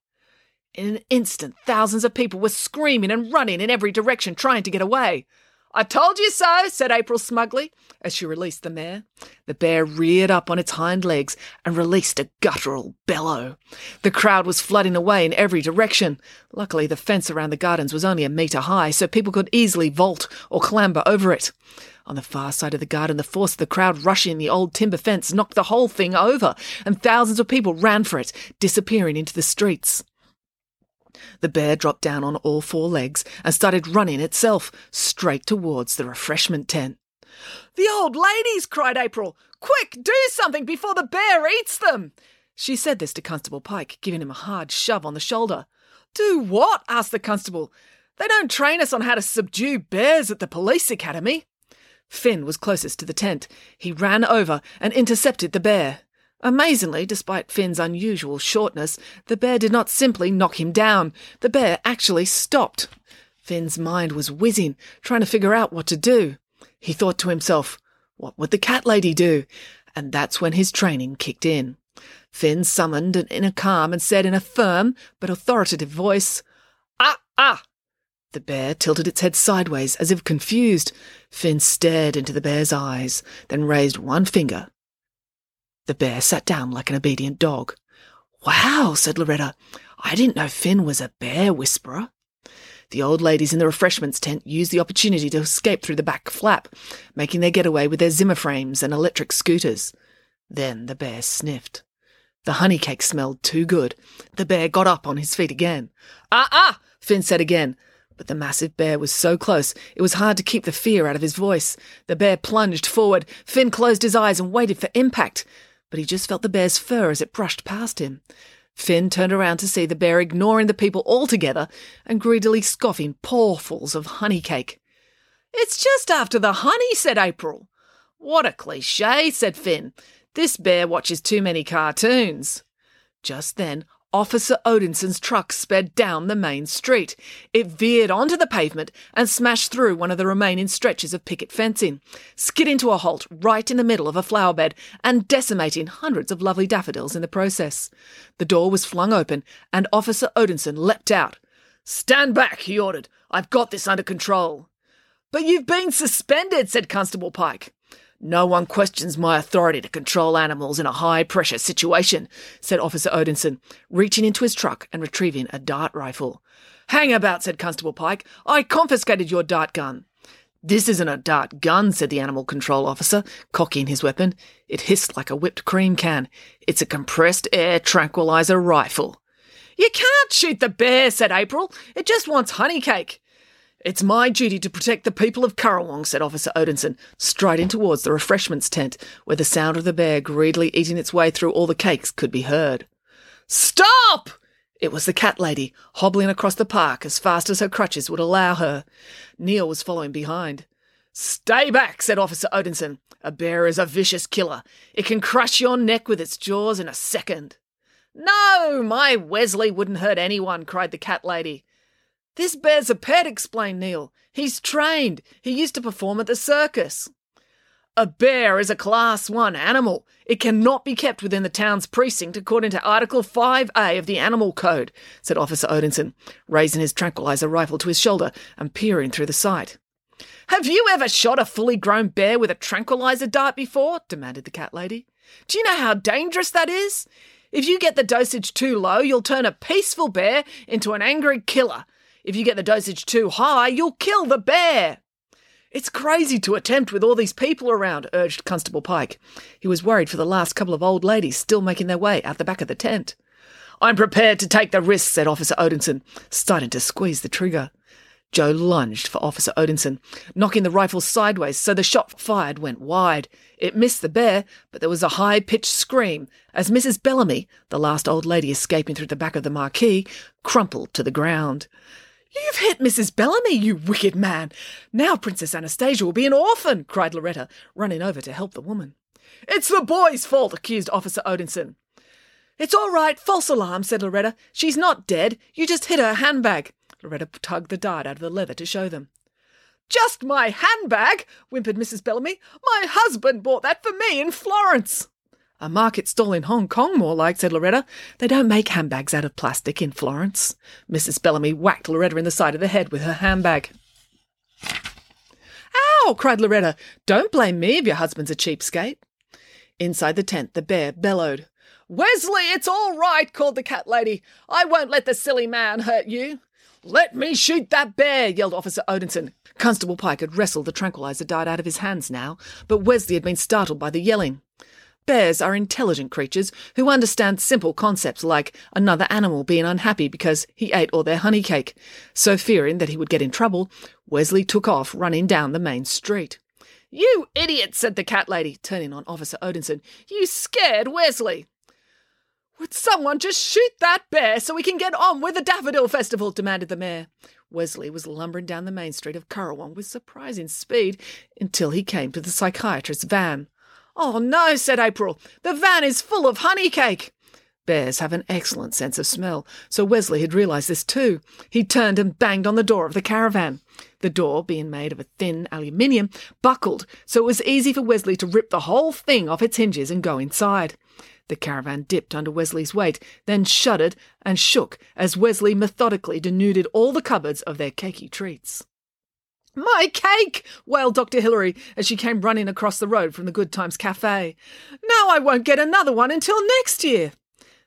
In 0.74 0.96
an 0.96 1.00
instant, 1.10 1.56
thousands 1.66 2.04
of 2.04 2.14
people 2.14 2.42
were 2.42 2.50
screaming 2.50 3.12
and 3.12 3.32
running 3.32 3.62
in 3.62 3.70
every 3.70 3.94
direction, 3.94 4.36
trying 4.36 4.64
to 4.64 4.72
get 4.72 4.82
away. 4.82 5.26
I 5.74 5.84
told 5.84 6.20
you 6.20 6.30
so, 6.32 6.66
said 6.68 6.92
April 6.92 7.18
smugly, 7.18 7.72
as 8.02 8.14
she 8.14 8.26
released 8.26 8.64
the 8.64 8.70
mayor. 8.70 9.04
The 9.46 9.54
bear 9.54 9.86
reared 9.86 10.30
up 10.30 10.50
on 10.50 10.60
its 10.60 10.72
hind 10.72 11.06
legs 11.06 11.38
and 11.64 11.78
released 11.78 12.20
a 12.20 12.30
guttural 12.42 12.96
bellow. 13.06 13.58
The 14.02 14.12
crowd 14.12 14.46
was 14.46 14.60
flooding 14.60 14.96
away 14.96 15.26
in 15.26 15.34
every 15.34 15.62
direction. 15.62 16.20
Luckily, 16.52 16.88
the 16.88 16.98
fence 16.98 17.30
around 17.30 17.52
the 17.52 17.58
gardens 17.58 17.94
was 17.94 18.04
only 18.04 18.24
a 18.24 18.30
metre 18.30 18.60
high, 18.60 18.92
so 18.92 19.08
people 19.08 19.32
could 19.32 19.50
easily 19.52 19.90
vault 19.90 20.28
or 20.50 20.60
clamber 20.60 21.04
over 21.06 21.32
it. 21.32 21.52
On 22.06 22.16
the 22.16 22.22
far 22.22 22.52
side 22.52 22.74
of 22.74 22.80
the 22.82 22.86
garden, 22.86 23.16
the 23.16 23.24
force 23.24 23.54
of 23.54 23.58
the 23.58 23.66
crowd 23.66 24.00
rushing 24.00 24.38
the 24.38 24.50
old 24.50 24.74
timber 24.74 24.98
fence 24.98 25.32
knocked 25.32 25.56
the 25.56 25.64
whole 25.64 25.88
thing 25.88 26.16
over, 26.16 26.56
and 26.86 27.02
thousands 27.02 27.40
of 27.40 27.48
people 27.48 27.74
ran 27.74 28.04
for 28.04 28.20
it, 28.20 28.34
disappearing 28.60 29.16
into 29.16 29.34
the 29.34 29.42
streets. 29.42 30.04
The 31.40 31.50
bear 31.50 31.76
dropped 31.76 32.02
down 32.02 32.24
on 32.24 32.36
all 32.38 32.62
four 32.62 32.88
legs 32.88 33.24
and 33.44 33.54
started 33.54 33.88
running 33.88 34.20
itself 34.20 34.72
straight 34.92 35.46
towards 35.46 35.96
the 35.96 36.06
refreshment 36.06 36.68
tent. 36.68 36.98
The 37.76 37.88
old 37.90 38.16
ladies, 38.16 38.66
cried 38.66 38.98
April. 38.98 39.38
Quick, 39.60 39.98
do 40.02 40.14
something 40.30 40.66
before 40.66 40.94
the 40.94 41.04
bear 41.04 41.48
eats 41.60 41.78
them. 41.78 42.12
She 42.56 42.76
said 42.76 43.00
this 43.00 43.14
to 43.14 43.22
Constable 43.22 43.62
Pike, 43.62 43.98
giving 44.02 44.22
him 44.22 44.32
a 44.32 44.36
hard 44.36 44.72
shove 44.72 45.06
on 45.06 45.14
the 45.14 45.20
shoulder. 45.20 45.66
Do 46.14 46.40
what? 46.40 46.84
asked 46.90 47.12
the 47.12 47.20
constable. 47.20 47.72
They 48.18 48.28
don't 48.28 48.52
train 48.52 48.82
us 48.82 48.94
on 48.94 49.02
how 49.02 49.16
to 49.16 49.22
subdue 49.22 49.80
bears 49.80 50.30
at 50.30 50.40
the 50.40 50.48
police 50.48 50.92
academy. 50.92 51.46
Finn 52.10 52.46
was 52.46 52.58
closest 52.58 53.00
to 53.00 53.06
the 53.06 53.14
tent. 53.14 53.48
He 53.78 53.92
ran 53.92 54.26
over 54.26 54.62
and 54.80 54.92
intercepted 54.94 55.54
the 55.54 55.60
bear. 55.60 56.02
Amazingly, 56.44 57.06
despite 57.06 57.52
Finn's 57.52 57.80
unusual 57.80 58.40
shortness, 58.40 58.98
the 59.28 59.38
bear 59.38 59.60
did 59.60 59.72
not 59.72 59.90
simply 59.90 60.32
knock 60.32 60.60
him 60.60 60.72
down. 60.72 61.14
The 61.42 61.50
bear 61.50 61.80
actually 61.86 62.26
stopped. 62.26 62.88
Finn's 63.38 63.78
mind 63.78 64.14
was 64.14 64.32
whizzing, 64.32 64.76
trying 65.02 65.20
to 65.20 65.28
figure 65.28 65.54
out 65.54 65.72
what 65.72 65.86
to 65.88 65.98
do. 65.98 66.38
He 66.80 66.94
thought 66.94 67.20
to 67.20 67.30
himself, 67.30 67.78
what 68.18 68.38
would 68.40 68.52
the 68.52 68.58
cat 68.58 68.86
lady 68.86 69.14
do? 69.14 69.46
And 69.96 70.12
that's 70.12 70.42
when 70.42 70.54
his 70.54 70.72
training 70.72 71.18
kicked 71.18 71.46
in. 71.46 71.78
Finn 72.32 72.64
summoned 72.64 73.16
an 73.16 73.28
inner 73.28 73.52
calm 73.52 73.94
and 73.94 74.02
said 74.02 74.26
in 74.26 74.34
a 74.34 74.40
firm 74.40 74.96
but 75.20 75.30
authoritative 75.30 75.90
voice, 75.90 76.42
Ah, 77.00 77.18
ah! 77.38 77.64
The 78.32 78.40
bear 78.40 78.74
tilted 78.74 79.08
its 79.08 79.22
head 79.22 79.36
sideways 79.36 79.96
as 79.98 80.10
if 80.10 80.24
confused. 80.24 80.92
Finn 81.30 81.60
stared 81.60 82.16
into 82.16 82.32
the 82.32 82.42
bear's 82.42 82.72
eyes, 82.72 83.22
then 83.50 83.66
raised 83.66 83.98
one 83.98 84.26
finger 84.26 84.70
the 85.92 85.96
bear 85.96 86.22
sat 86.22 86.46
down 86.46 86.72
like 86.72 86.90
an 86.90 86.96
obedient 86.96 87.38
dog. 87.38 87.76
Wow, 88.48 88.94
said 88.96 89.18
Loretta. 89.18 89.56
I 90.00 90.16
didn't 90.16 90.38
know 90.38 90.48
Finn 90.48 90.86
was 90.86 91.02
a 91.02 91.12
bear 91.20 91.54
whisperer. 91.54 92.12
The 92.92 93.04
old 93.04 93.20
ladies 93.20 93.52
in 93.52 93.60
the 93.60 93.66
refreshments 93.66 94.18
tent 94.18 94.48
used 94.48 94.72
the 94.72 94.80
opportunity 94.80 95.30
to 95.30 95.40
escape 95.40 95.82
through 95.82 95.98
the 95.98 96.02
back 96.02 96.30
flap, 96.30 96.70
making 97.14 97.42
their 97.42 97.52
getaway 97.52 97.88
with 97.88 98.00
their 98.00 98.10
Zimmer 98.10 98.36
frames 98.36 98.82
and 98.82 98.94
electric 98.94 99.34
scooters. 99.34 99.94
Then 100.50 100.86
the 100.86 100.96
bear 100.96 101.22
sniffed. 101.22 101.84
The 102.46 102.54
honey 102.54 102.78
cake 102.78 103.02
smelled 103.02 103.44
too 103.44 103.66
good. 103.66 103.96
The 104.38 104.46
bear 104.46 104.70
got 104.70 104.88
up 104.88 105.06
on 105.06 105.18
his 105.18 105.36
feet 105.36 105.52
again. 105.52 105.90
Ah, 106.32 106.48
ah, 106.54 106.80
Finn 107.02 107.22
said 107.22 107.42
again. 107.42 107.76
But 108.16 108.28
the 108.28 108.36
massive 108.36 108.78
bear 108.78 108.98
was 108.98 109.12
so 109.12 109.38
close, 109.38 109.74
it 109.94 110.02
was 110.02 110.14
hard 110.14 110.38
to 110.38 110.44
keep 110.44 110.64
the 110.64 110.72
fear 110.72 111.06
out 111.06 111.18
of 111.18 111.22
his 111.22 111.36
voice. 111.36 111.76
The 112.08 112.16
bear 112.16 112.38
plunged 112.38 112.86
forward. 112.86 113.26
Finn 113.46 113.70
closed 113.72 114.04
his 114.04 114.16
eyes 114.16 114.40
and 114.40 114.54
waited 114.54 114.78
for 114.78 114.88
impact 114.94 115.44
but 115.92 116.00
he 116.00 116.06
just 116.06 116.28
felt 116.28 116.42
the 116.42 116.50
bear's 116.50 116.80
fur 116.80 117.12
as 117.12 117.22
it 117.22 117.34
brushed 117.34 117.64
past 117.64 118.00
him. 118.00 118.22
Finn 118.74 119.12
turned 119.12 119.34
around 119.34 119.58
to 119.58 119.68
see 119.68 119.86
the 119.86 119.96
bear 119.96 120.20
ignoring 120.20 120.66
the 120.66 120.74
people 120.74 121.04
altogether 121.06 121.68
and 122.06 122.20
greedily 122.20 122.62
scoffing 122.62 123.16
pawfuls 123.22 123.94
of 123.94 124.06
honey 124.08 124.42
cake. 124.42 124.82
It's 125.54 125.84
just 125.84 126.10
after 126.10 126.40
the 126.40 126.54
honey, 126.54 126.96
said 126.96 127.20
April. 127.20 127.68
What 128.18 128.46
a 128.46 128.54
cliche, 128.54 129.30
said 129.30 129.58
Finn. 129.58 129.94
This 130.34 130.56
bear 130.56 130.88
watches 130.88 131.22
too 131.22 131.42
many 131.42 131.64
cartoons. 131.64 132.64
Just 133.22 133.58
then, 133.58 133.86
Officer 134.14 134.58
Odinson's 134.66 135.22
truck 135.22 135.54
sped 135.54 135.96
down 135.96 136.28
the 136.28 136.36
main 136.36 136.66
street. 136.66 137.16
It 137.54 137.68
veered 137.68 138.12
onto 138.12 138.36
the 138.36 138.46
pavement 138.46 138.92
and 139.14 139.30
smashed 139.30 139.72
through 139.72 139.96
one 139.96 140.12
of 140.12 140.18
the 140.18 140.28
remaining 140.28 140.68
stretches 140.68 141.14
of 141.14 141.24
picket 141.24 141.50
fencing, 141.50 142.02
skidding 142.36 142.78
to 142.80 142.92
a 142.92 142.98
halt 142.98 143.26
right 143.32 143.72
in 143.72 143.78
the 143.78 143.86
middle 143.86 144.10
of 144.10 144.18
a 144.18 144.24
flower 144.24 144.54
bed 144.54 144.76
and 145.02 145.30
decimating 145.30 145.88
hundreds 145.88 146.30
of 146.30 146.42
lovely 146.42 146.68
daffodils 146.68 147.16
in 147.16 147.22
the 147.22 147.28
process. 147.30 147.90
The 148.38 148.46
door 148.46 148.70
was 148.70 148.84
flung 148.84 149.14
open 149.14 149.46
and 149.72 149.88
Officer 149.94 150.30
Odinson 150.36 150.78
leapt 150.78 151.10
out. 151.10 151.40
Stand 151.86 152.36
back, 152.36 152.60
he 152.60 152.78
ordered. 152.78 153.08
I've 153.32 153.50
got 153.50 153.72
this 153.72 153.88
under 153.88 154.04
control. 154.04 154.68
But 155.32 155.44
you've 155.44 155.66
been 155.66 155.92
suspended, 155.92 156.70
said 156.70 156.90
Constable 156.90 157.32
Pike. 157.32 157.74
No 158.24 158.46
one 158.46 158.68
questions 158.68 159.18
my 159.18 159.40
authority 159.40 159.82
to 159.82 159.90
control 159.90 160.38
animals 160.38 160.80
in 160.80 160.86
a 160.86 160.92
high 160.92 161.24
pressure 161.24 161.58
situation, 161.58 162.30
said 162.60 162.80
Officer 162.80 163.10
Odinson, 163.10 163.58
reaching 163.90 164.26
into 164.26 164.44
his 164.44 164.54
truck 164.54 164.88
and 164.94 165.02
retrieving 165.02 165.48
a 165.50 165.58
dart 165.58 165.92
rifle. 165.96 166.44
Hang 166.90 167.12
about, 167.12 167.42
said 167.42 167.58
Constable 167.58 167.94
Pike. 167.94 168.26
I 168.46 168.62
confiscated 168.62 169.32
your 169.32 169.42
dart 169.42 169.74
gun. 169.74 170.06
This 170.62 170.88
isn't 170.88 171.08
a 171.08 171.18
dart 171.18 171.62
gun, 171.62 171.92
said 171.92 172.12
the 172.12 172.20
animal 172.20 172.46
control 172.46 172.86
officer, 172.86 173.24
cocking 173.54 173.88
his 173.88 174.04
weapon. 174.04 174.36
It 174.68 174.82
hissed 174.82 175.18
like 175.18 175.32
a 175.32 175.36
whipped 175.36 175.66
cream 175.66 175.96
can. 175.96 176.30
It's 176.68 176.84
a 176.84 176.86
compressed 176.86 177.48
air 177.52 177.80
tranquilizer 177.80 178.62
rifle. 178.62 179.20
You 179.80 179.90
can't 179.92 180.32
shoot 180.32 180.60
the 180.60 180.70
bear, 180.70 181.10
said 181.10 181.32
April. 181.32 181.74
It 181.96 182.06
just 182.06 182.28
wants 182.28 182.52
honey 182.52 182.82
cake. 182.82 183.20
It's 183.84 184.04
my 184.04 184.30
duty 184.30 184.60
to 184.60 184.70
protect 184.70 185.06
the 185.06 185.12
people 185.12 185.44
of 185.44 185.56
Currawong, 185.56 186.06
said 186.06 186.22
Officer 186.22 186.52
Odinson, 186.56 186.98
striding 187.18 187.68
towards 187.68 188.04
the 188.04 188.14
refreshments 188.14 188.70
tent, 188.70 188.96
where 189.26 189.36
the 189.36 189.44
sound 189.44 189.76
of 189.76 189.86
the 189.86 189.94
bear 189.94 190.22
greedily 190.22 190.70
eating 190.76 190.98
its 190.98 191.14
way 191.14 191.32
through 191.32 191.52
all 191.52 191.66
the 191.66 191.74
cakes 191.74 192.12
could 192.12 192.32
be 192.32 192.44
heard. 192.44 192.86
Stop! 193.48 194.30
It 194.80 194.92
was 194.92 195.06
the 195.06 195.14
cat 195.14 195.40
lady, 195.40 195.74
hobbling 195.96 196.30
across 196.30 196.56
the 196.56 196.66
park 196.66 197.06
as 197.06 197.18
fast 197.18 197.50
as 197.50 197.60
her 197.60 197.70
crutches 197.70 198.10
would 198.10 198.20
allow 198.20 198.56
her. 198.56 198.86
Neil 199.40 199.68
was 199.68 199.84
following 199.84 200.12
behind. 200.12 200.66
Stay 201.12 201.72
back, 201.72 202.02
said 202.02 202.20
Officer 202.20 202.48
Odinson. 202.54 203.00
A 203.24 203.32
bear 203.32 203.66
is 203.66 203.80
a 203.80 203.86
vicious 203.86 204.28
killer. 204.28 204.64
It 204.94 205.06
can 205.06 205.22
crush 205.22 205.60
your 205.60 205.78
neck 205.78 206.08
with 206.08 206.22
its 206.22 206.38
jaws 206.38 206.80
in 206.80 206.88
a 206.88 206.94
second. 206.94 207.58
No, 208.14 208.84
my 208.84 209.16
Wesley 209.16 209.72
wouldn't 209.72 210.00
hurt 210.00 210.18
anyone, 210.18 210.66
cried 210.66 210.92
the 210.92 210.98
cat 210.98 211.26
lady. 211.26 211.64
This 212.42 212.56
bear's 212.56 212.90
a 212.90 212.96
pet, 212.96 213.28
explained 213.28 213.80
Neil. 213.80 214.12
He's 214.34 214.60
trained. 214.60 215.22
He 215.44 215.52
used 215.52 215.76
to 215.76 215.82
perform 215.82 216.20
at 216.20 216.26
the 216.26 216.36
circus. 216.36 217.08
A 217.96 218.08
bear 218.08 218.58
is 218.58 218.72
a 218.72 218.76
Class 218.76 219.30
1 219.30 219.56
animal. 219.56 220.08
It 220.26 220.40
cannot 220.40 220.84
be 220.84 220.96
kept 220.96 221.22
within 221.22 221.44
the 221.44 221.50
town's 221.50 221.86
precinct 221.86 222.36
according 222.36 222.72
to 222.72 222.82
Article 222.82 223.22
5A 223.22 224.00
of 224.00 224.08
the 224.08 224.18
Animal 224.18 224.54
Code, 224.54 224.92
said 225.22 225.38
Officer 225.38 225.68
Odinson, 225.68 226.14
raising 226.48 226.82
his 226.82 226.94
tranquilizer 226.94 227.48
rifle 227.48 227.78
to 227.78 227.90
his 227.90 228.00
shoulder 228.00 228.32
and 228.58 228.74
peering 228.74 229.12
through 229.12 229.28
the 229.28 229.34
sight. 229.34 229.78
Have 230.48 230.66
you 230.66 230.84
ever 230.90 231.08
shot 231.08 231.38
a 231.38 231.46
fully 231.46 231.78
grown 231.78 232.08
bear 232.08 232.40
with 232.40 232.50
a 232.50 232.56
tranquilizer 232.56 233.28
dart 233.28 233.56
before? 233.56 234.00
demanded 234.08 234.46
the 234.46 234.50
cat 234.50 234.74
lady. 234.74 235.06
Do 235.48 235.60
you 235.60 235.64
know 235.64 235.78
how 235.78 235.94
dangerous 235.94 236.50
that 236.50 236.70
is? 236.70 237.08
If 237.52 237.68
you 237.68 237.78
get 237.78 237.96
the 237.96 238.04
dosage 238.04 238.52
too 238.56 238.80
low, 238.80 238.98
you'll 238.98 239.22
turn 239.22 239.46
a 239.46 239.52
peaceful 239.52 240.08
bear 240.08 240.44
into 240.68 240.94
an 240.94 241.04
angry 241.04 241.40
killer. 241.40 241.86
If 242.24 242.36
you 242.36 242.44
get 242.44 242.56
the 242.56 242.64
dosage 242.64 243.06
too 243.06 243.30
high, 243.30 243.68
you'll 243.68 243.94
kill 243.94 244.26
the 244.26 244.38
bear. 244.38 245.00
It's 245.72 245.90
crazy 245.90 246.38
to 246.42 246.56
attempt 246.56 246.92
with 246.92 247.04
all 247.04 247.16
these 247.16 247.34
people 247.34 247.72
around, 247.72 248.10
urged 248.14 248.46
Constable 248.46 248.82
Pike. 248.82 249.20
He 249.60 249.68
was 249.68 249.84
worried 249.84 250.10
for 250.10 250.18
the 250.18 250.26
last 250.26 250.54
couple 250.54 250.74
of 250.74 250.84
old 250.84 251.04
ladies 251.04 251.38
still 251.38 251.62
making 251.62 251.88
their 251.88 251.98
way 251.98 252.22
out 252.24 252.38
the 252.38 252.44
back 252.44 252.62
of 252.62 252.68
the 252.68 252.76
tent. 252.76 253.16
I'm 253.82 253.96
prepared 253.96 254.38
to 254.40 254.48
take 254.48 254.72
the 254.72 254.82
risk, 254.82 255.10
said 255.10 255.28
Officer 255.28 255.56
Odinson, 255.58 256.02
starting 256.30 256.70
to 256.72 256.80
squeeze 256.80 257.22
the 257.22 257.30
trigger. 257.30 257.72
Joe 258.32 258.52
lunged 258.52 259.08
for 259.08 259.24
Officer 259.24 259.52
Odinson, 259.58 260.00
knocking 260.36 260.64
the 260.64 260.70
rifle 260.70 261.02
sideways 261.02 261.58
so 261.58 261.74
the 261.74 261.84
shot 261.84 262.20
fired 262.20 262.60
went 262.60 262.80
wide. 262.80 263.28
It 263.58 263.76
missed 263.76 264.02
the 264.02 264.10
bear, 264.10 264.46
but 264.72 264.80
there 264.80 264.90
was 264.90 265.04
a 265.04 265.10
high 265.10 265.40
pitched 265.40 265.66
scream 265.72 266.28
as 266.54 266.70
Mrs. 266.70 267.02
Bellamy, 267.02 267.48
the 267.70 267.80
last 267.80 268.08
old 268.08 268.26
lady 268.26 268.52
escaping 268.52 268.96
through 268.96 269.08
the 269.08 269.16
back 269.16 269.36
of 269.36 269.44
the 269.44 269.50
marquee, 269.50 270.06
crumpled 270.44 270.94
to 270.94 271.04
the 271.04 271.12
ground. 271.12 271.68
You've 272.34 272.58
hit 272.58 272.80
Mrs. 272.80 273.16
Bellamy, 273.16 273.56
you 273.56 273.76
wicked 273.76 274.16
man! 274.16 274.52
Now 274.94 275.16
Princess 275.16 275.54
Anastasia 275.54 276.06
will 276.06 276.14
be 276.14 276.26
an 276.26 276.34
orphan, 276.34 276.86
cried 276.86 277.14
Loretta, 277.14 277.48
running 277.76 278.02
over 278.02 278.22
to 278.22 278.32
help 278.32 278.54
the 278.54 278.62
woman. 278.62 278.96
It's 279.48 279.68
the 279.68 279.82
boy's 279.82 280.26
fault, 280.26 280.54
accused 280.54 280.90
Officer 280.92 281.22
Odinson. 281.26 281.76
It's 282.58 282.74
all 282.74 282.92
right, 282.92 283.20
false 283.20 283.50
alarm, 283.50 283.84
said 283.84 284.02
Loretta. 284.02 284.36
She's 284.54 284.78
not 284.78 285.08
dead. 285.08 285.38
You 285.54 285.66
just 285.66 285.86
hit 285.86 286.00
her 286.00 286.16
handbag. 286.16 286.72
Loretta 287.04 287.28
tugged 287.42 287.70
the 287.70 287.78
dart 287.78 288.06
out 288.06 288.18
of 288.18 288.20
the 288.20 288.30
leather 288.30 288.54
to 288.54 288.66
show 288.66 288.88
them. 288.88 289.10
Just 289.90 290.24
my 290.24 290.50
handbag, 290.50 291.26
whimpered 291.50 291.76
Mrs. 291.76 292.04
Bellamy. 292.04 292.40
My 292.64 292.86
husband 292.88 293.44
bought 293.44 293.64
that 293.64 293.84
for 293.84 293.92
me 293.92 294.22
in 294.22 294.32
Florence. 294.32 295.10
A 295.64 295.70
market 295.70 296.08
stall 296.08 296.34
in 296.34 296.44
Hong 296.44 296.68
Kong, 296.68 296.98
more 296.98 297.14
like, 297.14 297.38
said 297.38 297.54
Loretta. 297.54 297.86
They 298.18 298.28
don't 298.28 298.48
make 298.48 298.70
handbags 298.70 299.14
out 299.14 299.24
of 299.24 299.36
plastic 299.36 299.80
in 299.80 299.92
Florence. 299.92 300.56
Mrs. 300.92 301.22
Bellamy 301.22 301.54
whacked 301.54 301.88
Loretta 301.88 302.18
in 302.18 302.26
the 302.26 302.32
side 302.32 302.56
of 302.56 302.62
the 302.62 302.68
head 302.68 302.92
with 302.92 303.04
her 303.04 303.14
handbag. 303.14 303.70
Ow! 304.66 306.16
cried 306.18 306.42
Loretta. 306.42 306.76
Don't 307.06 307.32
blame 307.32 307.60
me 307.60 307.78
if 307.78 307.86
your 307.86 307.98
husband's 307.98 308.32
a 308.32 308.36
cheapskate. 308.36 308.98
Inside 309.78 310.16
the 310.16 310.24
tent, 310.24 310.56
the 310.56 310.64
bear 310.64 310.92
bellowed. 310.92 311.48
Wesley, 311.88 312.50
it's 312.54 312.68
all 312.68 312.98
right, 312.98 313.32
called 313.32 313.54
the 313.54 313.62
cat 313.62 313.88
lady. 313.88 314.24
I 314.50 314.66
won't 314.66 314.90
let 314.90 315.06
the 315.06 315.14
silly 315.14 315.46
man 315.46 315.82
hurt 315.82 316.08
you. 316.08 316.40
Let 316.84 317.16
me 317.16 317.36
shoot 317.36 317.70
that 317.70 317.96
bear, 317.96 318.30
yelled 318.30 318.56
Officer 318.56 318.82
Odinson. 318.88 319.34
Constable 319.60 319.98
Pike 319.98 320.22
had 320.22 320.36
wrestled 320.36 320.66
the 320.66 320.72
tranquilizer 320.72 321.26
dart 321.26 321.48
out 321.48 321.60
of 321.60 321.66
his 321.66 321.78
hands 321.78 322.10
now, 322.10 322.40
but 322.68 322.80
Wesley 322.80 323.14
had 323.14 323.24
been 323.24 323.36
startled 323.36 323.78
by 323.78 323.92
the 323.92 324.02
yelling. 324.02 324.42
Bears 325.12 325.42
are 325.42 325.54
intelligent 325.54 326.10
creatures 326.10 326.54
who 326.78 326.90
understand 326.90 327.42
simple 327.42 327.74
concepts 327.74 328.24
like 328.24 328.58
another 328.74 329.06
animal 329.10 329.44
being 329.44 329.66
unhappy 329.66 330.08
because 330.08 330.48
he 330.56 330.72
ate 330.72 330.90
all 330.94 331.04
their 331.04 331.18
honey 331.18 331.44
cake. 331.44 331.76
So, 332.14 332.38
fearing 332.38 332.78
that 332.78 332.88
he 332.88 332.96
would 332.96 333.10
get 333.10 333.22
in 333.22 333.30
trouble, 333.30 333.70
Wesley 334.08 334.46
took 334.46 334.70
off 334.70 334.96
running 334.96 335.28
down 335.28 335.52
the 335.52 335.60
main 335.60 335.84
street. 335.84 336.40
You 336.90 337.28
idiot, 337.36 337.76
said 337.76 337.98
the 337.98 338.06
cat 338.06 338.30
lady, 338.30 338.56
turning 338.64 338.94
on 338.94 339.04
Officer 339.06 339.38
Odinson. 339.42 339.82
You 340.10 340.26
scared 340.26 340.88
Wesley. 340.88 341.46
Would 342.58 342.74
someone 342.74 343.20
just 343.20 343.38
shoot 343.38 343.72
that 343.82 344.04
bear 344.12 344.40
so 344.40 344.56
we 344.56 344.64
can 344.64 344.78
get 344.78 344.94
on 344.94 345.20
with 345.20 345.36
the 345.36 345.42
Daffodil 345.42 345.90
Festival? 345.90 346.32
demanded 346.32 346.70
the 346.70 346.78
mayor. 346.78 347.08
Wesley 347.50 347.90
was 347.90 348.08
lumbering 348.08 348.46
down 348.46 348.64
the 348.64 348.72
main 348.72 348.94
street 348.94 349.18
of 349.18 349.28
Currawong 349.28 349.76
with 349.76 349.88
surprising 349.88 350.48
speed 350.48 351.02
until 351.42 351.72
he 351.72 351.84
came 351.84 352.14
to 352.14 352.22
the 352.22 352.30
psychiatrist's 352.30 353.04
van. 353.04 353.48
Oh 353.96 354.20
no, 354.20 354.56
said 354.56 354.80
April. 354.80 355.20
The 355.44 355.54
van 355.54 355.84
is 355.84 356.02
full 356.02 356.28
of 356.28 356.40
honey 356.40 356.70
cake. 356.70 357.12
Bears 357.68 358.00
have 358.00 358.12
an 358.12 358.24
excellent 358.28 358.74
sense 358.74 358.98
of 358.98 359.06
smell, 359.06 359.46
so 359.70 359.86
Wesley 359.86 360.22
had 360.22 360.34
realized 360.34 360.68
this 360.68 360.84
too. 360.84 361.22
He 361.50 361.64
turned 361.64 362.00
and 362.00 362.18
banged 362.18 362.48
on 362.48 362.56
the 362.56 362.64
door 362.64 362.86
of 362.86 362.94
the 362.94 363.02
caravan. 363.02 363.62
The 364.00 364.10
door, 364.10 364.44
being 364.44 364.70
made 364.70 364.92
of 364.92 365.00
a 365.00 365.06
thin 365.20 365.48
aluminium, 365.52 366.10
buckled, 366.42 366.88
so 367.06 367.22
it 367.22 367.26
was 367.26 367.44
easy 367.44 367.72
for 367.72 367.84
Wesley 367.84 368.16
to 368.16 368.26
rip 368.26 368.50
the 368.50 368.62
whole 368.62 368.92
thing 368.92 369.30
off 369.30 369.44
its 369.44 369.58
hinges 369.58 369.92
and 369.92 370.02
go 370.02 370.18
inside. 370.18 370.76
The 371.28 371.36
caravan 371.36 371.84
dipped 371.84 372.16
under 372.16 372.32
Wesley's 372.32 372.74
weight, 372.74 373.00
then 373.28 373.46
shuddered 373.46 373.96
and 374.24 374.40
shook 374.40 374.80
as 374.96 375.16
Wesley 375.16 375.54
methodically 375.54 376.20
denuded 376.20 376.68
all 376.74 376.92
the 376.92 377.02
cupboards 377.02 377.42
of 377.44 377.58
their 377.58 377.72
cakey 377.72 378.10
treats. 378.10 378.66
My 379.56 379.92
cake! 379.94 380.46
wailed 380.66 380.96
Dr. 380.96 381.20
Hilary 381.20 381.56
as 381.76 381.86
she 381.86 381.98
came 381.98 382.22
running 382.22 382.48
across 382.48 382.80
the 382.80 382.88
road 382.88 383.14
from 383.14 383.26
the 383.26 383.34
Good 383.34 383.52
Times 383.52 383.76
Cafe. 383.76 384.36
Now 384.72 385.08
I 385.10 385.20
won't 385.20 385.44
get 385.44 385.60
another 385.60 385.92
one 385.92 386.10
until 386.10 386.38
next 386.60 386.86
year. 386.86 387.12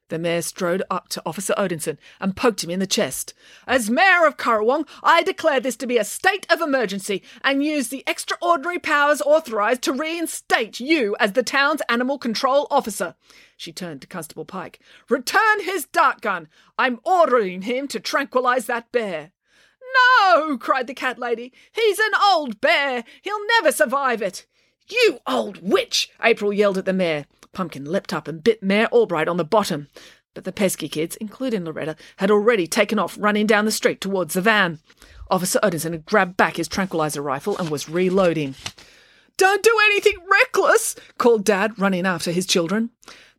The 0.09 0.19
mayor 0.19 0.43
strode 0.43 0.83
up 0.91 1.09
to 1.09 1.23
Officer 1.27 1.55
Odinson 1.59 1.99
and 2.21 2.37
poked 2.37 2.65
him 2.65 2.71
in 2.71 2.79
the 2.79 2.87
chest. 2.87 3.35
As 3.67 3.91
mayor 3.91 4.27
of 4.27 4.37
Currawong, 4.37 4.87
I 5.03 5.23
declare 5.23 5.61
this 5.61 5.77
to 5.77 5.87
be 5.87 5.99
a 5.99 6.05
state 6.05 6.47
of 6.51 6.61
emergency 6.61 7.23
and 7.43 7.65
use 7.65 7.89
the 7.89 8.05
extraordinary 8.07 8.79
powers 8.79 9.21
authorized 9.23 9.83
to 9.83 9.93
reinstate 9.93 10.81
you 10.81 11.17
as 11.21 11.33
the 11.33 11.43
town's 11.43 11.83
animal 11.89 12.19
control 12.19 12.67
officer. 12.71 13.15
She 13.57 13.73
turned 13.73 14.01
to 14.03 14.07
Constable 14.07 14.45
Pike. 14.45 14.79
Return 15.11 15.61
his 15.63 15.87
dart 15.87 16.21
gun. 16.21 16.49
I'm 16.79 17.01
ordering 17.05 17.63
him 17.63 17.89
to 17.89 18.01
tranquilize 18.01 18.67
that 18.67 18.91
bear. 18.91 19.33
No, 19.95 20.59
cried 20.59 20.87
the 20.87 20.95
cat 20.95 21.19
lady. 21.19 21.53
He's 21.73 21.99
an 21.99 22.13
old 22.33 22.61
bear. 22.61 23.05
He'll 23.23 23.47
never 23.47 23.73
survive 23.73 24.23
it. 24.23 24.47
You 24.89 25.19
old 25.27 25.61
witch! 25.63 26.11
April 26.23 26.53
yelled 26.53 26.79
at 26.79 26.85
the 26.85 26.93
mayor. 26.93 27.27
Pumpkin 27.53 27.85
leapt 27.85 28.13
up 28.13 28.29
and 28.29 28.43
bit 28.43 28.63
Mayor 28.63 28.87
Albright 28.87 29.29
on 29.29 29.37
the 29.37 29.45
bottom. 29.45 29.89
But 30.35 30.45
the 30.45 30.53
pesky 30.53 30.89
kids, 30.89 31.17
including 31.17 31.65
Loretta, 31.65 31.97
had 32.17 32.31
already 32.31 32.67
taken 32.67 32.99
off 32.99 33.17
running 33.19 33.47
down 33.47 33.65
the 33.65 33.71
street 33.71 34.01
towards 34.01 34.35
the 34.35 34.41
van. 34.41 34.81
Officer 35.31 35.61
Odinson 35.63 35.93
had 35.93 36.05
grabbed 36.05 36.37
back 36.37 36.57
his 36.57 36.69
tranquilizer 36.69 37.23
rifle 37.23 37.57
and 37.57 37.71
was 37.71 37.89
reloading. 37.89 38.57
Don't 39.37 39.63
do 39.63 39.77
anything 39.87 40.15
reckless, 40.29 40.97
called 41.19 41.45
Dad, 41.45 41.79
running 41.79 42.07
after 42.07 42.31
his 42.31 42.47
children. 42.47 42.91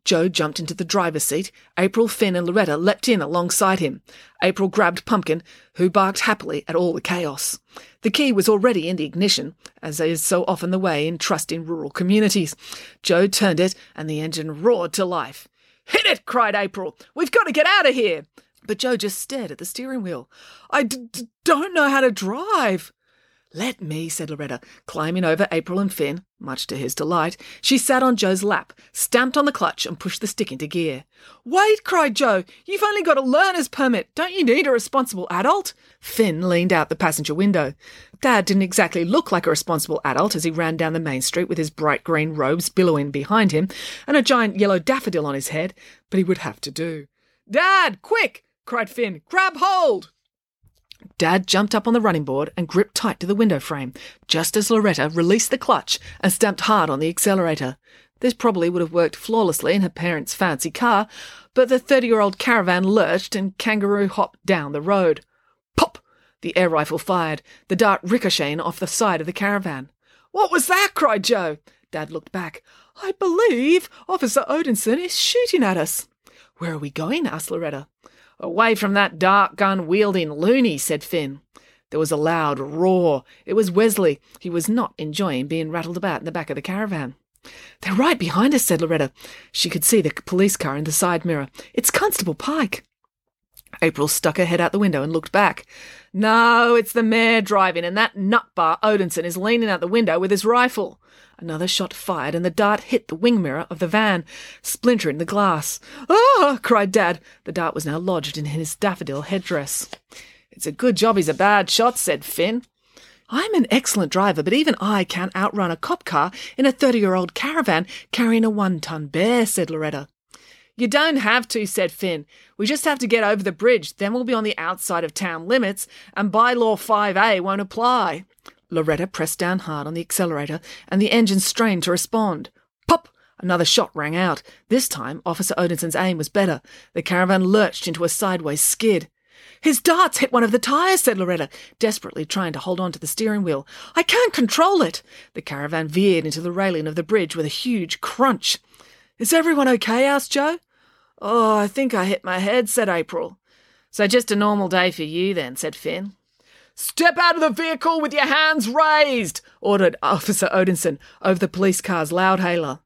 Joe 0.06 0.30
jumped 0.30 0.60
into 0.60 0.76
the 0.76 0.86
driver's 0.86 1.24
seat. 1.24 1.52
April, 1.78 2.08
Finn, 2.08 2.36
and 2.36 2.46
Loretta 2.46 2.78
leapt 2.78 3.10
in 3.10 3.22
alongside 3.22 3.80
him. 3.80 4.02
April 4.44 4.70
grabbed 4.70 5.06
Pumpkin, 5.06 5.42
who 5.74 5.90
barked 5.90 6.22
happily 6.22 6.64
at 6.68 6.76
all 6.76 6.94
the 6.94 7.02
chaos. 7.02 7.60
The 8.02 8.12
key 8.12 8.32
was 8.32 8.48
already 8.48 8.88
in 8.88 8.98
the 8.98 9.04
ignition, 9.04 9.56
as 9.82 10.00
is 10.00 10.24
so 10.24 10.46
often 10.48 10.70
the 10.70 10.80
way 10.80 11.08
in 11.08 11.18
trusting 11.18 11.66
rural 11.66 11.90
communities. 11.90 12.56
Joe 13.02 13.26
turned 13.26 13.60
it, 13.60 13.74
and 13.96 14.08
the 14.08 14.22
engine 14.22 14.62
roared 14.62 14.94
to 14.94 15.06
life. 15.06 15.48
Hit 15.86 16.06
it! 16.06 16.26
cried 16.26 16.56
April. 16.56 16.98
We've 17.16 17.32
got 17.32 17.46
to 17.46 17.52
get 17.52 17.68
out 17.68 17.90
of 17.90 17.96
here! 17.96 18.26
But 18.68 18.80
Joe 18.80 18.98
just 18.98 19.20
stared 19.20 19.52
at 19.52 19.58
the 19.58 19.66
steering 19.66 20.02
wheel. 20.02 20.30
I 20.72 20.84
d- 20.84 21.08
d- 21.12 21.28
don't 21.44 21.74
know 21.74 21.90
how 21.90 22.02
to 22.02 22.12
drive. 22.12 22.92
Let 23.56 23.80
me, 23.80 24.10
said 24.10 24.30
Loretta, 24.30 24.60
climbing 24.86 25.24
over 25.24 25.48
April 25.50 25.80
and 25.80 25.92
Finn. 25.92 26.26
Much 26.42 26.68
to 26.68 26.76
his 26.76 26.94
delight, 26.94 27.38
she 27.62 27.78
sat 27.78 28.04
on 28.04 28.18
Joe's 28.18 28.44
lap, 28.44 28.74
stamped 28.92 29.38
on 29.38 29.46
the 29.46 29.54
clutch, 29.54 29.86
and 29.86 29.98
pushed 29.98 30.20
the 30.20 30.28
stick 30.28 30.52
into 30.52 30.68
gear. 30.68 31.06
Wait, 31.46 31.86
cried 31.86 32.18
Joe. 32.18 32.44
You've 32.66 32.84
only 32.84 33.02
got 33.02 33.18
a 33.18 33.22
learner's 33.22 33.70
permit. 33.70 34.10
Don't 34.14 34.34
you 34.34 34.44
need 34.44 34.68
a 34.68 34.72
responsible 34.72 35.26
adult? 35.32 35.74
Finn 36.02 36.50
leaned 36.50 36.74
out 36.74 36.90
the 36.90 36.98
passenger 36.98 37.34
window. 37.34 37.74
Dad 38.20 38.44
didn't 38.44 38.64
exactly 38.64 39.06
look 39.06 39.32
like 39.32 39.48
a 39.48 39.52
responsible 39.52 40.02
adult 40.04 40.36
as 40.36 40.44
he 40.44 40.52
ran 40.52 40.76
down 40.76 40.92
the 40.92 41.00
main 41.00 41.22
street 41.22 41.48
with 41.48 41.58
his 41.58 41.70
bright 41.70 42.04
green 42.04 42.34
robes 42.34 42.68
billowing 42.68 43.10
behind 43.10 43.54
him 43.54 43.70
and 44.06 44.18
a 44.18 44.22
giant 44.22 44.60
yellow 44.60 44.80
daffodil 44.80 45.26
on 45.26 45.34
his 45.34 45.48
head, 45.48 45.74
but 46.10 46.18
he 46.18 46.26
would 46.26 46.40
have 46.40 46.60
to 46.60 46.72
do. 46.72 47.08
Dad, 47.50 48.02
quick! 48.02 48.44
cried 48.66 48.90
Finn. 48.90 49.22
Grab 49.30 49.54
hold! 49.56 50.12
Dad 51.18 51.48
jumped 51.48 51.74
up 51.74 51.88
on 51.88 51.94
the 51.94 52.02
running 52.02 52.26
board 52.26 52.52
and 52.58 52.68
gripped 52.68 52.96
tight 52.96 53.20
to 53.22 53.26
the 53.26 53.36
window 53.36 53.60
frame, 53.60 53.94
just 54.28 54.58
as 54.58 54.70
Loretta 54.70 55.10
released 55.10 55.50
the 55.50 55.58
clutch 55.58 55.98
and 56.20 56.32
stamped 56.32 56.62
hard 56.62 56.90
on 56.90 57.00
the 57.00 57.08
accelerator. 57.08 57.78
This 58.20 58.34
probably 58.34 58.70
would 58.70 58.82
have 58.82 58.92
worked 58.92 59.16
flawlessly 59.16 59.74
in 59.74 59.82
her 59.82 59.90
parents' 59.90 60.34
fancy 60.34 60.72
car, 60.72 61.08
but 61.54 61.70
the 61.70 61.80
30 61.80 62.08
year 62.08 62.20
old 62.20 62.38
caravan 62.38 62.84
lurched 62.84 63.36
and 63.36 63.58
kangaroo 63.58 64.08
hopped 64.08 64.46
down 64.46 64.72
the 64.72 64.82
road. 64.82 65.22
Pop! 65.78 66.00
The 66.42 66.56
air 66.58 66.70
rifle 66.70 66.98
fired, 66.98 67.42
the 67.70 67.76
dart 67.76 68.02
ricocheting 68.04 68.60
off 68.60 68.80
the 68.80 68.88
side 68.88 69.22
of 69.22 69.28
the 69.28 69.34
caravan. 69.34 69.90
What 70.32 70.52
was 70.52 70.68
that? 70.68 70.92
cried 70.96 71.24
Joe. 71.24 71.58
Dad 71.92 72.12
looked 72.12 72.32
back. 72.32 72.62
I 73.02 73.14
believe 73.14 73.90
Officer 74.10 74.44
Odinson 74.50 75.00
is 75.00 75.18
shooting 75.18 75.64
at 75.64 75.78
us. 75.78 76.08
Where 76.58 76.74
are 76.74 76.78
we 76.78 76.90
going? 76.90 77.26
asked 77.26 77.52
Loretta. 77.52 77.88
Away 78.40 78.76
from 78.76 78.94
that 78.94 79.18
dark 79.18 79.56
gun 79.56 79.88
wielding 79.88 80.32
loony, 80.32 80.78
said 80.78 81.04
Finn. 81.04 81.42
There 81.90 82.00
was 82.00 82.12
a 82.12 82.18
loud 82.18 82.60
roar. 82.60 83.24
It 83.46 83.54
was 83.54 83.72
Wesley. 83.72 84.20
He 84.40 84.50
was 84.50 84.68
not 84.68 84.94
enjoying 84.98 85.48
being 85.48 85.72
rattled 85.72 85.98
about 85.98 86.22
in 86.22 86.26
the 86.26 86.32
back 86.32 86.50
of 86.50 86.56
the 86.56 86.62
caravan. 86.62 87.16
They're 87.82 87.94
right 87.94 88.18
behind 88.18 88.54
us, 88.56 88.64
said 88.64 88.82
Loretta. 88.82 89.12
She 89.52 89.70
could 89.70 89.84
see 89.84 90.02
the 90.02 90.12
police 90.26 90.58
car 90.58 90.76
in 90.76 90.84
the 90.84 90.92
side 90.92 91.26
mirror. 91.26 91.48
It's 91.74 91.92
Constable 91.92 92.36
Pike. 92.36 92.84
April 93.82 94.08
stuck 94.08 94.38
her 94.38 94.46
head 94.46 94.62
out 94.62 94.72
the 94.72 94.80
window 94.80 95.04
and 95.04 95.12
looked 95.12 95.32
back. 95.32 95.66
No, 96.14 96.76
it's 96.76 96.94
the 96.94 97.04
mayor 97.04 97.42
driving, 97.42 97.84
and 97.84 97.98
that 97.98 98.16
nutbar 98.16 98.80
Odinson 98.82 99.24
is 99.24 99.38
leaning 99.38 99.70
out 99.70 99.82
the 99.82 99.88
window 99.88 100.18
with 100.18 100.32
his 100.32 100.46
rifle. 100.46 101.00
Another 101.38 101.68
shot 101.68 101.94
fired, 101.94 102.34
and 102.34 102.46
the 102.46 102.50
dart 102.50 102.82
hit 102.82 103.08
the 103.08 103.16
wing 103.16 103.42
mirror 103.42 103.68
of 103.70 103.80
the 103.80 103.88
van, 103.88 104.24
splintering 104.62 105.18
the 105.18 105.26
glass. 105.26 105.80
Ah! 106.10 106.60
cried 106.62 106.92
Dad. 106.92 107.20
The 107.44 107.52
dart 107.52 107.76
was 107.76 107.86
now 107.86 107.98
lodged 107.98 108.38
in 108.38 108.46
his 108.46 108.76
daffodil 108.76 109.24
headdress. 109.24 109.90
It's 110.52 110.66
a 110.66 110.72
good 110.72 110.96
job 110.96 111.18
he's 111.18 111.28
a 111.28 111.34
bad 111.34 111.70
shot, 111.70 111.98
said 111.98 112.24
Finn. 112.24 112.64
I'm 113.30 113.54
an 113.56 113.68
excellent 113.72 114.12
driver, 114.12 114.44
but 114.44 114.54
even 114.54 114.76
I 114.80 115.04
can't 115.04 115.36
outrun 115.36 115.72
a 115.72 115.76
cop 115.76 116.06
car 116.06 116.32
in 116.58 116.66
a 116.66 116.72
30 116.72 117.00
year 117.00 117.16
old 117.16 117.34
caravan 117.34 117.88
carrying 118.12 118.46
a 118.46 118.50
one 118.50 118.80
ton 118.80 119.08
bear, 119.08 119.46
said 119.46 119.70
Loretta. 119.70 120.08
You 120.78 120.88
don't 120.88 121.18
have 121.18 121.48
to, 121.50 121.66
said 121.66 121.92
Finn. 121.92 122.26
We 122.58 122.66
just 122.66 122.86
have 122.86 123.00
to 123.00 123.08
get 123.08 123.24
over 123.24 123.42
the 123.42 123.52
bridge, 123.52 123.96
then 123.96 124.14
we'll 124.14 124.26
be 124.26 124.34
on 124.34 124.44
the 124.44 124.58
outside 124.58 125.04
of 125.04 125.14
town 125.14 125.48
limits, 125.48 125.88
and 126.14 126.32
bylaw 126.32 126.76
5A 126.76 127.42
won't 127.42 127.62
apply. 127.62 128.26
Loretta 128.70 129.08
pressed 129.08 129.40
down 129.40 129.60
hard 129.60 129.88
on 129.88 129.94
the 129.94 130.02
accelerator, 130.02 130.60
and 130.88 131.02
the 131.02 131.12
engine 131.12 131.40
strained 131.40 131.84
to 131.84 131.92
respond. 131.92 132.50
Pop! 132.88 133.10
Another 133.40 133.66
shot 133.66 133.92
rang 133.94 134.16
out. 134.16 134.42
This 134.70 134.88
time, 134.88 135.22
Officer 135.26 135.54
Odinson's 135.58 135.96
aim 135.96 136.18
was 136.18 136.30
better. 136.30 136.62
The 136.94 137.02
caravan 137.02 137.46
lurched 137.46 137.88
into 137.88 138.04
a 138.04 138.10
sideways 138.10 138.62
skid. 138.62 139.10
His 139.62 139.82
darts 139.82 140.20
hit 140.20 140.32
one 140.32 140.44
of 140.44 140.52
the 140.52 140.60
tires, 140.60 141.02
said 141.02 141.18
Loretta, 141.18 141.50
desperately 141.80 142.26
trying 142.26 142.54
to 142.54 142.60
hold 142.60 142.80
on 142.80 142.92
to 142.92 143.00
the 143.00 143.08
steering 143.08 143.44
wheel. 143.44 143.68
I 143.96 144.04
can't 144.04 144.34
control 144.34 144.82
it. 144.82 145.02
The 145.34 145.42
caravan 145.42 145.88
veered 145.88 146.26
into 146.26 146.42
the 146.42 146.52
railing 146.52 146.88
of 146.88 146.96
the 146.96 147.04
bridge 147.04 147.36
with 147.36 147.46
a 147.46 147.50
huge 147.50 148.00
crunch. 148.02 148.60
Is 149.18 149.34
everyone 149.34 149.68
okay? 149.68 150.06
asked 150.06 150.32
Joe. 150.32 150.60
Oh, 151.22 151.58
I 151.58 151.68
think 151.68 151.94
I 151.94 152.06
hit 152.06 152.24
my 152.24 152.40
head, 152.40 152.70
said 152.70 152.90
April. 152.90 153.40
So 153.90 154.08
just 154.08 154.32
a 154.32 154.36
normal 154.36 154.68
day 154.68 154.92
for 154.92 155.04
you 155.04 155.34
then, 155.34 155.56
said 155.56 155.76
Finn. 155.76 156.14
Step 156.76 157.18
out 157.18 157.36
of 157.36 157.42
the 157.42 157.50
vehicle 157.50 158.02
with 158.02 158.14
your 158.14 158.26
hands 158.26 158.68
raised, 158.68 159.40
ordered 159.62 159.96
Officer 160.04 160.50
Odinson 160.54 160.98
over 161.22 161.40
the 161.40 161.48
police 161.48 161.80
car's 161.80 162.12
loudhailer. 162.12 162.82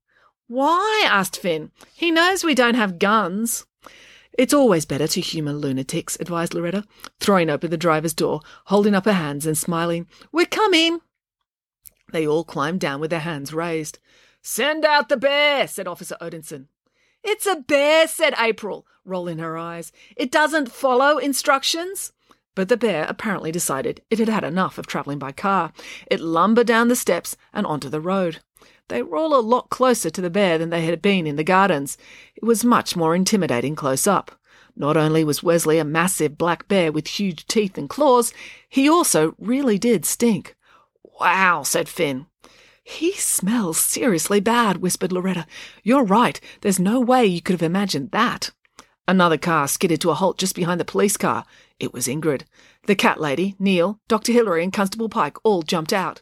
Why? 0.48 1.04
asked 1.06 1.38
Finn. 1.38 1.72
He 1.96 2.12
knows 2.12 2.44
we 2.44 2.54
don't 2.54 2.76
have 2.76 3.00
guns. 3.00 3.66
It's 4.38 4.54
always 4.54 4.86
better 4.86 5.08
to 5.08 5.22
humour 5.22 5.54
lunatics, 5.54 6.18
advised 6.20 6.54
Loretta, 6.54 6.86
throwing 7.20 7.50
open 7.50 7.72
the 7.72 7.78
driver's 7.78 8.14
door, 8.14 8.42
holding 8.66 8.94
up 8.94 9.06
her 9.06 9.14
hands 9.14 9.46
and 9.46 9.58
smiling. 9.58 10.08
We're 10.32 10.46
coming. 10.46 11.02
They 12.12 12.28
all 12.28 12.44
climbed 12.44 12.80
down 12.80 13.00
with 13.02 13.10
their 13.10 13.20
hands 13.20 13.54
raised. 13.54 14.00
Send 14.42 14.86
out 14.86 15.10
the 15.10 15.18
bear, 15.18 15.68
said 15.68 15.88
Officer 15.88 16.16
Odinson. 16.22 16.68
It's 17.24 17.46
a 17.46 17.58
bear, 17.58 18.08
said 18.08 18.34
April, 18.40 18.86
rolling 19.04 19.40
her 19.40 19.58
eyes. 19.58 19.92
It 20.16 20.32
doesn't 20.32 20.72
follow 20.72 21.18
instructions. 21.18 22.14
But 22.56 22.70
the 22.70 22.78
bear 22.78 23.06
apparently 23.08 23.52
decided 23.52 24.02
it 24.10 24.20
had 24.20 24.30
had 24.30 24.44
enough 24.44 24.78
of 24.78 24.88
travelling 24.88 25.20
by 25.20 25.32
car. 25.32 25.72
It 26.08 26.20
lumbered 26.20 26.68
down 26.68 26.88
the 26.88 26.96
steps 26.96 27.38
and 27.54 27.66
onto 27.66 27.90
the 27.90 28.02
road. 28.02 28.40
They 28.90 29.04
were 29.04 29.18
all 29.18 29.36
a 29.36 29.40
lot 29.40 29.70
closer 29.70 30.10
to 30.10 30.22
the 30.22 30.30
bear 30.30 30.58
than 30.58 30.70
they 30.72 30.82
had 30.82 31.02
been 31.02 31.28
in 31.28 31.36
the 31.36 31.44
gardens. 31.44 31.98
It 32.36 32.44
was 32.44 32.66
much 32.66 32.96
more 32.96 33.16
intimidating 33.16 33.76
close 33.76 34.08
up. 34.08 34.32
Not 34.76 34.98
only 34.98 35.24
was 35.24 35.44
Wesley 35.44 35.78
a 35.78 35.86
massive 35.86 36.38
black 36.38 36.68
bear 36.68 36.92
with 36.92 37.08
huge 37.08 37.46
teeth 37.48 37.78
and 37.78 37.90
claws, 37.90 38.34
he 38.68 38.90
also 38.90 39.36
really 39.38 39.78
did 39.78 40.06
stink. 40.06 40.56
Wow, 41.20 41.64
said 41.64 41.88
Finn. 41.88 42.28
He 42.84 43.14
smells 43.14 43.78
seriously 43.78 44.40
bad, 44.40 44.78
whispered 44.78 45.12
Loretta. 45.12 45.46
You're 45.84 46.04
right. 46.04 46.40
There's 46.62 46.80
no 46.80 47.00
way 47.00 47.26
you 47.26 47.42
could 47.42 47.54
have 47.54 47.62
imagined 47.62 48.12
that. 48.12 48.52
Another 49.08 49.38
car 49.38 49.68
skidded 49.68 50.02
to 50.02 50.10
a 50.10 50.16
halt 50.16 50.40
just 50.40 50.56
behind 50.56 50.80
the 50.80 50.86
police 50.86 51.18
car. 51.18 51.46
It 51.80 51.94
was 51.94 52.08
Ingrid. 52.08 52.44
The 52.88 52.96
cat 52.96 53.20
lady, 53.22 53.56
Neil, 53.58 54.00
Dr. 54.08 54.34
Hillary, 54.34 54.64
and 54.64 54.74
Constable 54.74 55.10
Pike 55.10 55.38
all 55.44 55.62
jumped 55.62 55.94
out. 55.94 56.22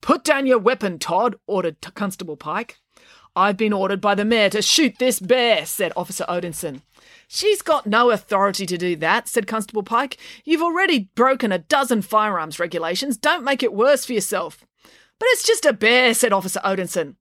Put 0.00 0.24
down 0.24 0.46
your 0.46 0.58
weapon, 0.58 0.98
Todd, 0.98 1.36
ordered 1.46 1.82
T- 1.82 1.90
Constable 1.92 2.36
Pike. 2.36 2.78
I've 3.36 3.56
been 3.56 3.72
ordered 3.72 4.00
by 4.00 4.14
the 4.14 4.24
mayor 4.24 4.50
to 4.50 4.62
shoot 4.62 4.98
this 4.98 5.20
bear, 5.20 5.66
said 5.66 5.92
Officer 5.94 6.24
Odinson. 6.28 6.80
She's 7.28 7.62
got 7.62 7.86
no 7.86 8.10
authority 8.10 8.66
to 8.66 8.78
do 8.78 8.96
that, 8.96 9.28
said 9.28 9.46
Constable 9.46 9.82
Pike. 9.82 10.16
You've 10.44 10.62
already 10.62 11.10
broken 11.14 11.52
a 11.52 11.58
dozen 11.58 12.02
firearms 12.02 12.58
regulations. 12.58 13.16
Don't 13.16 13.44
make 13.44 13.62
it 13.62 13.74
worse 13.74 14.04
for 14.04 14.14
yourself. 14.14 14.64
But 14.82 15.28
it's 15.32 15.46
just 15.46 15.66
a 15.66 15.72
bear, 15.72 16.14
said 16.14 16.32
Officer 16.32 16.60
Odinson. 16.64 17.16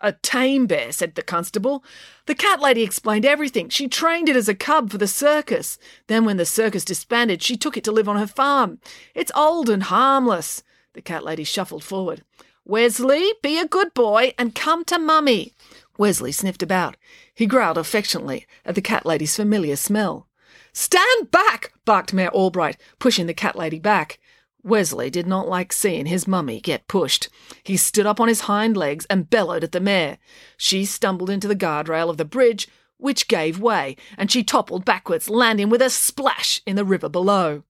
A 0.00 0.12
tame 0.12 0.66
bear, 0.66 0.92
said 0.92 1.14
the 1.14 1.22
constable. 1.22 1.84
The 2.26 2.34
cat 2.34 2.60
lady 2.60 2.82
explained 2.82 3.24
everything. 3.24 3.68
She 3.68 3.88
trained 3.88 4.28
it 4.28 4.36
as 4.36 4.48
a 4.48 4.54
cub 4.54 4.90
for 4.90 4.98
the 4.98 5.06
circus. 5.06 5.78
Then, 6.06 6.24
when 6.24 6.36
the 6.36 6.44
circus 6.44 6.84
disbanded, 6.84 7.42
she 7.42 7.56
took 7.56 7.76
it 7.76 7.84
to 7.84 7.92
live 7.92 8.08
on 8.08 8.16
her 8.16 8.26
farm. 8.26 8.80
It's 9.14 9.32
old 9.34 9.70
and 9.70 9.84
harmless. 9.84 10.62
The 10.92 11.02
cat 11.02 11.24
lady 11.24 11.44
shuffled 11.44 11.84
forward. 11.84 12.22
Wesley, 12.64 13.32
be 13.42 13.58
a 13.58 13.66
good 13.66 13.92
boy 13.94 14.32
and 14.38 14.54
come 14.54 14.84
to 14.86 14.98
mummy. 14.98 15.52
Wesley 15.98 16.32
sniffed 16.32 16.62
about. 16.62 16.96
He 17.34 17.46
growled 17.46 17.78
affectionately 17.78 18.46
at 18.64 18.74
the 18.74 18.80
cat 18.80 19.04
lady's 19.04 19.36
familiar 19.36 19.76
smell. 19.76 20.28
Stand 20.72 21.30
back! 21.30 21.72
barked 21.84 22.12
Mayor 22.12 22.30
Albright, 22.30 22.76
pushing 22.98 23.26
the 23.26 23.34
cat 23.34 23.54
lady 23.54 23.78
back. 23.78 24.18
Wesley 24.64 25.10
did 25.10 25.26
not 25.26 25.46
like 25.46 25.72
seeing 25.74 26.06
his 26.06 26.26
mummy 26.26 26.58
get 26.58 26.88
pushed. 26.88 27.28
He 27.62 27.76
stood 27.76 28.06
up 28.06 28.18
on 28.18 28.28
his 28.28 28.42
hind 28.42 28.76
legs 28.76 29.06
and 29.10 29.28
bellowed 29.28 29.62
at 29.62 29.72
the 29.72 29.80
mayor. 29.80 30.16
She 30.56 30.86
stumbled 30.86 31.28
into 31.28 31.46
the 31.46 31.54
guardrail 31.54 32.08
of 32.08 32.16
the 32.16 32.24
bridge, 32.24 32.66
which 32.96 33.28
gave 33.28 33.60
way, 33.60 33.96
and 34.16 34.32
she 34.32 34.42
toppled 34.42 34.86
backwards, 34.86 35.28
landing 35.28 35.68
with 35.68 35.82
a 35.82 35.90
splash 35.90 36.62
in 36.66 36.76
the 36.76 36.84
river 36.84 37.10
below. 37.10 37.62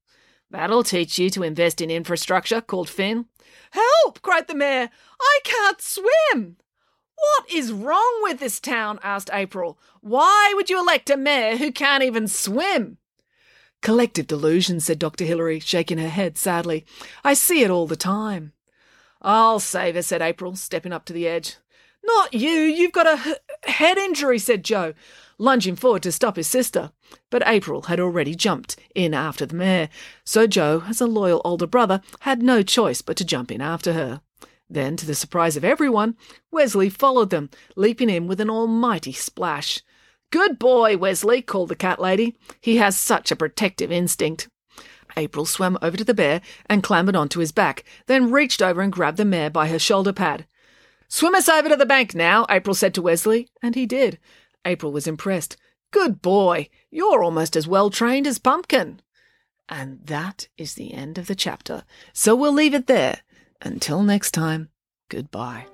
That'll 0.51 0.85
teach 0.85 1.19
you 1.19 1.31
to 1.31 1.43
invest 1.43 1.81
in 1.81 1.91
infrastructure, 1.91 2.61
called 2.61 2.89
Finn. 2.89 3.27
Help! 3.73 4.23
cried 4.23 4.47
the 4.47 4.55
mayor. 4.55 4.89
I 5.21 5.41
can't 5.43 5.81
swim. 5.81 6.57
What 7.17 7.51
is 7.53 7.73
wrong 7.73 8.21
with 8.23 8.39
this 8.39 8.61
town? 8.61 9.01
asked 9.03 9.31
April. 9.33 9.81
Why 10.01 10.53
would 10.55 10.71
you 10.71 10.79
elect 10.79 11.11
a 11.11 11.17
mayor 11.17 11.57
who 11.57 11.73
can't 11.73 12.05
even 12.05 12.29
swim? 12.29 12.99
Collective 13.85 14.27
delusion, 14.27 14.81
said 14.81 14.99
Dr. 14.99 15.25
Hillary, 15.25 15.61
shaking 15.61 15.99
her 15.99 16.09
head 16.09 16.37
sadly. 16.37 16.85
I 17.23 17.35
see 17.35 17.63
it 17.63 17.71
all 17.71 17.87
the 17.87 17.95
time. 17.95 18.53
I'll 19.23 19.61
save 19.61 19.95
her, 19.95 20.03
said 20.03 20.23
April, 20.23 20.57
stepping 20.57 20.93
up 20.93 21.05
to 21.05 21.13
the 21.13 21.29
edge. 21.29 21.59
Not 22.03 22.35
you, 22.35 22.51
you've 22.51 22.93
got 22.93 23.07
a 23.07 23.31
h- 23.31 23.71
head 23.73 23.97
injury, 23.97 24.41
said 24.41 24.65
Joe 24.65 24.95
lunging 25.39 25.77
forward 25.77 26.03
to 26.03 26.13
stop 26.13 26.37
his 26.37 26.47
sister. 26.47 26.93
But 27.31 27.47
April 27.47 27.83
had 27.83 28.01
already 28.01 28.35
jumped 28.35 28.77
in 28.95 29.15
after 29.15 29.47
the 29.47 29.55
mayor, 29.55 29.89
so 30.25 30.47
Joe, 30.47 30.85
as 30.87 31.01
a 31.01 31.07
loyal 31.07 31.43
older 31.45 31.67
brother, 31.67 32.01
had 32.21 32.43
no 32.43 32.63
choice 32.63 33.03
but 33.03 33.17
to 33.19 33.25
jump 33.25 33.51
in 33.51 33.61
after 33.61 33.93
her. 33.93 34.21
Then, 34.69 34.97
to 34.97 35.07
the 35.07 35.15
surprise 35.15 35.57
of 35.57 35.65
everyone, 35.65 36.17
Wesley 36.51 36.89
followed 36.89 37.31
them, 37.31 37.51
leaping 37.77 38.11
in 38.11 38.27
with 38.27 38.41
an 38.41 38.51
almighty 38.51 39.13
splash. 39.13 39.83
Good 40.35 40.59
boy, 40.59 40.97
Wesley, 40.97 41.43
called 41.43 41.69
the 41.69 41.77
cat 41.77 42.01
lady. 42.01 42.37
He 42.61 42.79
has 42.79 42.99
such 42.99 43.31
a 43.31 43.37
protective 43.37 43.93
instinct. 43.93 44.49
April 45.17 45.47
swam 45.47 45.79
over 45.81 45.97
to 45.97 46.03
the 46.03 46.13
bear 46.13 46.41
and 46.67 46.83
clambered 46.83 47.15
onto 47.15 47.39
his 47.39 47.53
back, 47.53 47.85
then 48.07 48.33
reached 48.33 48.61
over 48.61 48.81
and 48.81 48.93
grabbed 48.93 49.17
the 49.17 49.25
mayor 49.25 49.49
by 49.49 49.69
her 49.69 49.79
shoulder 49.79 50.13
pad. 50.13 50.49
Swim 51.07 51.37
us 51.37 51.49
over 51.49 51.69
to 51.69 51.77
the 51.77 51.87
bank 51.87 52.17
now, 52.17 52.47
April 52.51 52.75
said 52.75 52.95
to 52.95 53.03
Wesley, 53.03 53.47
and 53.63 53.77
he 53.77 53.87
did. 53.87 54.19
April 54.65 54.91
was 54.91 55.07
impressed. 55.07 55.57
Good 55.93 56.21
boy, 56.21 56.69
you're 56.91 57.23
almost 57.23 57.55
as 57.55 57.69
well 57.69 57.89
trained 57.89 58.27
as 58.27 58.41
Pumpkin. 58.41 59.03
And 59.69 60.05
that 60.07 60.49
is 60.59 60.75
the 60.75 60.95
end 60.95 61.17
of 61.17 61.29
the 61.29 61.37
chapter. 61.37 61.85
So 62.13 62.35
we'll 62.35 62.53
leave 62.53 62.75
it 62.75 62.89
there. 62.89 63.21
Until 63.63 64.03
next 64.03 64.33
time, 64.33 64.71
goodbye. 65.09 65.67